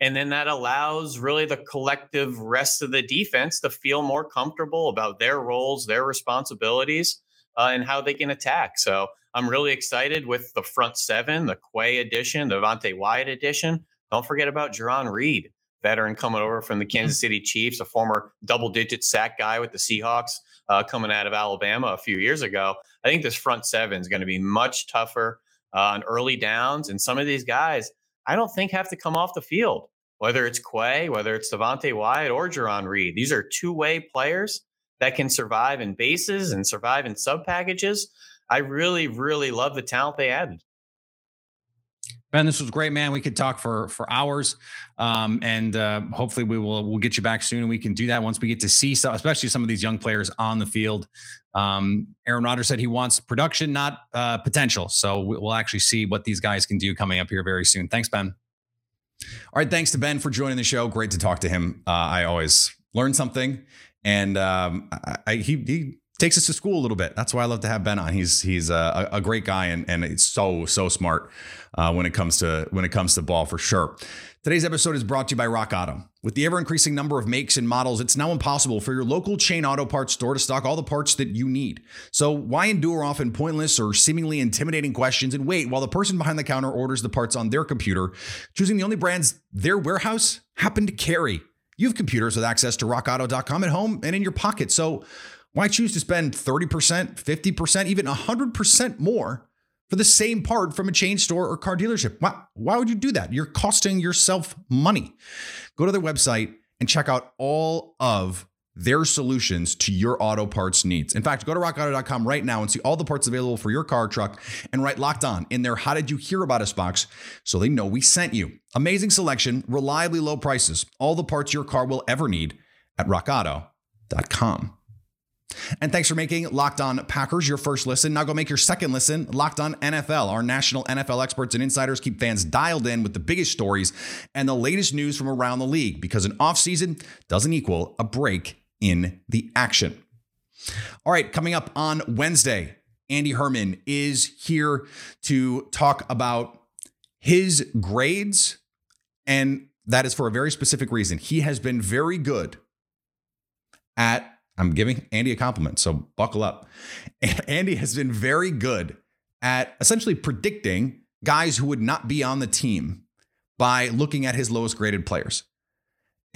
And 0.00 0.14
then 0.14 0.28
that 0.28 0.46
allows 0.46 1.18
really 1.18 1.46
the 1.46 1.56
collective 1.56 2.38
rest 2.38 2.82
of 2.82 2.90
the 2.90 3.02
defense 3.02 3.60
to 3.60 3.70
feel 3.70 4.02
more 4.02 4.28
comfortable 4.28 4.88
about 4.88 5.18
their 5.18 5.40
roles, 5.40 5.86
their 5.86 6.04
responsibilities, 6.04 7.22
uh, 7.56 7.70
and 7.72 7.84
how 7.84 8.00
they 8.02 8.14
can 8.14 8.30
attack. 8.30 8.78
So 8.78 9.08
I'm 9.34 9.48
really 9.48 9.72
excited 9.72 10.26
with 10.26 10.52
the 10.54 10.62
front 10.62 10.96
seven, 10.98 11.46
the 11.46 11.58
Quay 11.74 11.98
edition, 11.98 12.48
the 12.48 12.56
Devonte 12.56 12.96
Wyatt 12.96 13.28
edition. 13.28 13.84
Don't 14.10 14.26
forget 14.26 14.48
about 14.48 14.72
Jarran 14.72 15.10
Reed, 15.10 15.50
veteran 15.82 16.14
coming 16.14 16.42
over 16.42 16.60
from 16.60 16.78
the 16.78 16.84
mm-hmm. 16.84 16.98
Kansas 16.98 17.20
City 17.20 17.40
Chiefs, 17.40 17.80
a 17.80 17.84
former 17.84 18.32
double 18.44 18.68
digit 18.68 19.02
sack 19.02 19.38
guy 19.38 19.58
with 19.60 19.72
the 19.72 19.78
Seahawks 19.78 20.32
uh, 20.68 20.82
coming 20.82 21.10
out 21.10 21.26
of 21.26 21.32
Alabama 21.32 21.88
a 21.88 21.98
few 21.98 22.18
years 22.18 22.42
ago. 22.42 22.74
I 23.04 23.08
think 23.08 23.22
this 23.22 23.34
front 23.34 23.64
seven 23.64 24.00
is 24.00 24.08
going 24.08 24.20
to 24.20 24.26
be 24.26 24.38
much 24.38 24.88
tougher 24.88 25.40
uh, 25.74 25.80
on 25.80 26.02
early 26.04 26.36
downs. 26.36 26.88
And 26.88 27.00
some 27.00 27.18
of 27.18 27.26
these 27.26 27.44
guys, 27.44 27.90
I 28.26 28.36
don't 28.36 28.52
think 28.52 28.72
have 28.72 28.88
to 28.90 28.96
come 28.96 29.16
off 29.16 29.34
the 29.34 29.42
field, 29.42 29.88
whether 30.18 30.46
it's 30.46 30.58
Quay, 30.60 31.08
whether 31.08 31.34
it's 31.34 31.52
Devonte 31.52 31.92
Wyatt 31.94 32.30
or 32.30 32.48
Jarran 32.48 32.86
Reed. 32.86 33.14
These 33.14 33.32
are 33.32 33.42
two 33.42 33.72
way 33.72 34.00
players 34.00 34.62
that 35.00 35.14
can 35.14 35.28
survive 35.30 35.80
in 35.80 35.94
bases 35.94 36.52
and 36.52 36.66
survive 36.66 37.06
in 37.06 37.16
sub 37.16 37.44
packages. 37.44 38.10
I 38.48 38.58
really, 38.58 39.08
really 39.08 39.50
love 39.50 39.74
the 39.74 39.82
talent 39.82 40.16
they 40.16 40.30
added. 40.30 40.62
Ben, 42.32 42.44
this 42.44 42.60
was 42.60 42.70
great, 42.70 42.92
man. 42.92 43.12
We 43.12 43.20
could 43.20 43.36
talk 43.36 43.58
for 43.58 43.88
for 43.88 44.12
hours, 44.12 44.56
um, 44.98 45.38
and 45.42 45.76
uh, 45.76 46.00
hopefully 46.12 46.44
we 46.44 46.58
will 46.58 46.88
we'll 46.88 46.98
get 46.98 47.16
you 47.16 47.22
back 47.22 47.42
soon, 47.42 47.60
and 47.60 47.68
we 47.68 47.78
can 47.78 47.94
do 47.94 48.08
that 48.08 48.22
once 48.22 48.40
we 48.40 48.48
get 48.48 48.60
to 48.60 48.68
see, 48.68 48.94
some, 48.94 49.14
especially 49.14 49.48
some 49.48 49.62
of 49.62 49.68
these 49.68 49.82
young 49.82 49.96
players 49.96 50.30
on 50.38 50.58
the 50.58 50.66
field. 50.66 51.06
Um, 51.54 52.08
Aaron 52.26 52.44
Rodgers 52.44 52.68
said 52.68 52.80
he 52.80 52.88
wants 52.88 53.20
production, 53.20 53.72
not 53.72 54.00
uh, 54.12 54.38
potential. 54.38 54.88
So 54.88 55.20
we'll 55.20 55.54
actually 55.54 55.78
see 55.80 56.04
what 56.04 56.24
these 56.24 56.40
guys 56.40 56.66
can 56.66 56.78
do 56.78 56.94
coming 56.94 57.20
up 57.20 57.30
here 57.30 57.42
very 57.42 57.64
soon. 57.64 57.88
Thanks, 57.88 58.08
Ben. 58.08 58.34
All 59.52 59.60
right, 59.60 59.70
thanks 59.70 59.92
to 59.92 59.98
Ben 59.98 60.18
for 60.18 60.28
joining 60.28 60.56
the 60.56 60.64
show. 60.64 60.88
Great 60.88 61.12
to 61.12 61.18
talk 61.18 61.38
to 61.40 61.48
him. 61.48 61.82
Uh, 61.86 61.90
I 61.90 62.24
always 62.24 62.74
learn 62.92 63.14
something, 63.14 63.62
and 64.04 64.36
um, 64.36 64.88
I, 64.92 65.16
I, 65.26 65.36
he 65.36 65.56
he 65.56 65.98
takes 66.18 66.38
us 66.38 66.46
to 66.46 66.52
school 66.52 66.78
a 66.78 66.82
little 66.82 66.96
bit. 66.96 67.14
That's 67.16 67.34
why 67.34 67.42
I 67.42 67.46
love 67.46 67.60
to 67.60 67.68
have 67.68 67.84
Ben 67.84 67.98
on. 67.98 68.12
He's 68.12 68.42
he's 68.42 68.70
a, 68.70 69.08
a 69.12 69.20
great 69.20 69.44
guy 69.44 69.66
and 69.66 69.88
and 69.88 70.20
so 70.20 70.66
so 70.66 70.88
smart 70.88 71.30
uh, 71.74 71.92
when 71.92 72.06
it 72.06 72.14
comes 72.14 72.38
to 72.38 72.66
when 72.70 72.84
it 72.84 72.90
comes 72.90 73.14
to 73.14 73.22
ball 73.22 73.46
for 73.46 73.58
sure. 73.58 73.96
Today's 74.42 74.64
episode 74.64 74.94
is 74.94 75.02
brought 75.02 75.26
to 75.26 75.32
you 75.32 75.36
by 75.36 75.48
Rock 75.48 75.72
Auto. 75.74 76.04
With 76.22 76.36
the 76.36 76.46
ever 76.46 76.60
increasing 76.60 76.94
number 76.94 77.18
of 77.18 77.26
makes 77.26 77.56
and 77.56 77.68
models, 77.68 78.00
it's 78.00 78.16
now 78.16 78.30
impossible 78.30 78.80
for 78.80 78.92
your 78.92 79.02
local 79.02 79.36
chain 79.36 79.64
auto 79.64 79.84
parts 79.84 80.12
store 80.12 80.34
to 80.34 80.40
stock 80.40 80.64
all 80.64 80.76
the 80.76 80.84
parts 80.84 81.16
that 81.16 81.30
you 81.30 81.48
need. 81.48 81.82
So 82.12 82.30
why 82.30 82.66
endure 82.66 83.02
often 83.02 83.32
pointless 83.32 83.80
or 83.80 83.92
seemingly 83.92 84.38
intimidating 84.38 84.92
questions 84.92 85.34
and 85.34 85.46
wait 85.46 85.68
while 85.68 85.80
the 85.80 85.88
person 85.88 86.16
behind 86.16 86.38
the 86.38 86.44
counter 86.44 86.70
orders 86.70 87.02
the 87.02 87.08
parts 87.08 87.34
on 87.34 87.50
their 87.50 87.64
computer, 87.64 88.12
choosing 88.54 88.76
the 88.76 88.84
only 88.84 88.94
brands 88.94 89.40
their 89.52 89.78
warehouse 89.78 90.40
happen 90.58 90.86
to 90.86 90.92
carry? 90.92 91.42
You 91.76 91.88
have 91.88 91.96
computers 91.96 92.36
with 92.36 92.44
access 92.44 92.76
to 92.76 92.84
rockauto.com 92.84 93.64
at 93.64 93.70
home 93.70 94.00
and 94.04 94.14
in 94.14 94.22
your 94.22 94.30
pocket. 94.30 94.70
So 94.70 95.04
why 95.56 95.68
choose 95.68 95.94
to 95.94 96.00
spend 96.00 96.34
30%, 96.34 97.14
50%, 97.14 97.86
even 97.86 98.04
100% 98.04 99.00
more 99.00 99.48
for 99.88 99.96
the 99.96 100.04
same 100.04 100.42
part 100.42 100.76
from 100.76 100.86
a 100.86 100.92
chain 100.92 101.16
store 101.16 101.48
or 101.48 101.56
car 101.56 101.78
dealership? 101.78 102.16
Why, 102.20 102.42
why 102.52 102.76
would 102.76 102.90
you 102.90 102.94
do 102.94 103.10
that? 103.12 103.32
You're 103.32 103.46
costing 103.46 103.98
yourself 103.98 104.54
money. 104.68 105.14
Go 105.76 105.86
to 105.86 105.92
their 105.92 106.00
website 106.02 106.52
and 106.78 106.86
check 106.86 107.08
out 107.08 107.32
all 107.38 107.96
of 108.00 108.46
their 108.74 109.06
solutions 109.06 109.74
to 109.76 109.92
your 109.92 110.22
auto 110.22 110.44
parts 110.44 110.84
needs. 110.84 111.14
In 111.14 111.22
fact, 111.22 111.46
go 111.46 111.54
to 111.54 111.60
rockauto.com 111.60 112.28
right 112.28 112.44
now 112.44 112.60
and 112.60 112.70
see 112.70 112.80
all 112.80 112.96
the 112.96 113.06
parts 113.06 113.26
available 113.26 113.56
for 113.56 113.70
your 113.70 113.82
car 113.82 114.08
truck 114.08 114.38
and 114.74 114.82
write 114.82 114.98
locked 114.98 115.24
on 115.24 115.46
in 115.48 115.62
their 115.62 115.76
How 115.76 115.94
Did 115.94 116.10
You 116.10 116.18
Hear 116.18 116.42
About 116.42 116.60
Us 116.60 116.74
box 116.74 117.06
so 117.44 117.58
they 117.58 117.70
know 117.70 117.86
we 117.86 118.02
sent 118.02 118.34
you. 118.34 118.58
Amazing 118.74 119.08
selection, 119.08 119.64
reliably 119.66 120.20
low 120.20 120.36
prices, 120.36 120.84
all 120.98 121.14
the 121.14 121.24
parts 121.24 121.54
your 121.54 121.64
car 121.64 121.86
will 121.86 122.04
ever 122.06 122.28
need 122.28 122.58
at 122.98 123.06
rockauto.com. 123.06 124.75
And 125.80 125.90
thanks 125.90 126.08
for 126.08 126.14
making 126.14 126.48
Locked 126.50 126.80
On 126.80 127.04
Packers 127.06 127.48
your 127.48 127.56
first 127.56 127.86
listen. 127.86 128.12
Now 128.12 128.24
go 128.24 128.34
make 128.34 128.48
your 128.48 128.56
second 128.56 128.92
listen 128.92 129.26
Locked 129.30 129.60
On 129.60 129.74
NFL. 129.76 130.28
Our 130.28 130.42
national 130.42 130.84
NFL 130.84 131.22
experts 131.22 131.54
and 131.54 131.62
insiders 131.62 132.00
keep 132.00 132.20
fans 132.20 132.44
dialed 132.44 132.86
in 132.86 133.02
with 133.02 133.14
the 133.14 133.20
biggest 133.20 133.52
stories 133.52 133.92
and 134.34 134.48
the 134.48 134.54
latest 134.54 134.92
news 134.92 135.16
from 135.16 135.28
around 135.28 135.58
the 135.58 135.66
league 135.66 136.00
because 136.00 136.24
an 136.24 136.32
offseason 136.38 137.02
doesn't 137.28 137.52
equal 137.52 137.94
a 137.98 138.04
break 138.04 138.62
in 138.80 139.20
the 139.28 139.50
action. 139.56 140.02
All 141.04 141.12
right, 141.12 141.32
coming 141.32 141.54
up 141.54 141.70
on 141.76 142.02
Wednesday, 142.08 142.76
Andy 143.08 143.32
Herman 143.32 143.80
is 143.86 144.32
here 144.38 144.86
to 145.22 145.62
talk 145.70 146.04
about 146.10 146.60
his 147.20 147.70
grades, 147.80 148.58
and 149.26 149.68
that 149.86 150.06
is 150.06 150.14
for 150.14 150.26
a 150.26 150.30
very 150.30 150.50
specific 150.50 150.90
reason. 150.90 151.18
He 151.18 151.40
has 151.40 151.60
been 151.60 151.80
very 151.80 152.18
good 152.18 152.56
at, 153.96 154.35
I'm 154.58 154.70
giving 154.70 155.06
Andy 155.12 155.32
a 155.32 155.36
compliment, 155.36 155.78
so 155.78 156.08
buckle 156.16 156.42
up. 156.42 156.68
Andy 157.48 157.76
has 157.76 157.94
been 157.94 158.12
very 158.12 158.50
good 158.50 158.96
at 159.42 159.76
essentially 159.80 160.14
predicting 160.14 161.02
guys 161.24 161.58
who 161.58 161.66
would 161.66 161.82
not 161.82 162.08
be 162.08 162.22
on 162.22 162.38
the 162.38 162.46
team 162.46 163.02
by 163.58 163.88
looking 163.88 164.26
at 164.26 164.34
his 164.34 164.50
lowest 164.50 164.76
graded 164.76 165.06
players. 165.06 165.44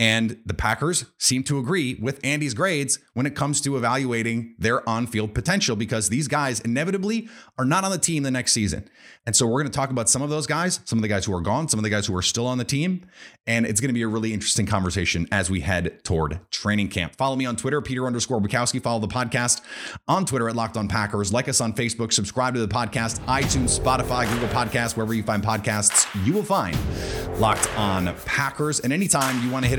And 0.01 0.39
the 0.47 0.55
Packers 0.55 1.05
seem 1.19 1.43
to 1.45 1.59
agree 1.59 1.99
with 2.01 2.21
Andy's 2.25 2.55
grades 2.55 2.99
when 3.13 3.27
it 3.27 3.35
comes 3.35 3.61
to 3.61 3.77
evaluating 3.77 4.55
their 4.59 4.89
on 4.89 5.07
field 5.07 5.35
potential 5.35 5.77
because 5.77 6.09
these 6.09 6.27
guys 6.27 6.59
inevitably 6.61 7.29
are 7.59 7.67
not 7.67 7.85
on 7.85 7.91
the 7.91 7.99
team 7.99 8.23
the 8.23 8.31
next 8.31 8.53
season. 8.53 8.89
And 9.27 9.37
so 9.37 9.45
we're 9.47 9.61
going 9.61 9.71
to 9.71 9.77
talk 9.77 9.91
about 9.91 10.09
some 10.09 10.23
of 10.23 10.31
those 10.31 10.47
guys, 10.47 10.81
some 10.87 10.99
of 10.99 11.03
the 11.03 11.09
guys 11.09 11.27
who 11.27 11.35
are 11.35 11.43
gone, 11.43 11.69
some 11.69 11.79
of 11.79 11.85
the 11.85 11.91
guys 11.91 12.07
who 12.07 12.17
are 12.17 12.23
still 12.23 12.47
on 12.47 12.57
the 12.57 12.65
team. 12.65 13.05
And 13.47 13.67
it's 13.67 13.79
going 13.79 13.91
to 13.91 13.95
be 13.95 14.01
a 14.01 14.09
really 14.09 14.33
interesting 14.33 14.65
conversation 14.65 15.29
as 15.31 15.51
we 15.51 15.61
head 15.61 16.03
toward 16.03 16.41
training 16.51 16.89
camp. 16.89 17.17
Follow 17.17 17.37
me 17.37 17.45
on 17.45 17.57
Twitter, 17.57 17.83
Peter 17.83 18.07
underscore 18.07 18.41
Bukowski. 18.41 18.83
Follow 18.83 19.01
the 19.01 19.09
podcast 19.09 19.61
on 20.09 20.25
Twitter 20.25 20.49
at 20.49 20.57
Locked 20.57 20.79
On 20.79 20.89
Packers. 20.89 21.31
Like 21.31 21.47
us 21.47 21.61
on 21.61 21.75
Facebook. 21.75 22.15
Subscribe 22.15 22.55
to 22.55 22.61
the 22.61 22.69
podcast, 22.69 23.21
iTunes, 23.27 23.79
Spotify, 23.79 24.27
Google 24.33 24.49
Podcasts, 24.49 24.97
wherever 24.97 25.13
you 25.13 25.23
find 25.23 25.43
podcasts, 25.43 26.07
you 26.25 26.33
will 26.33 26.43
find 26.43 26.75
Locked 27.39 27.69
On 27.77 28.15
Packers. 28.25 28.81
And 28.81 28.95
anytime 28.95 29.45
you 29.45 29.51
want 29.51 29.67
to 29.67 29.69
hit 29.69 29.79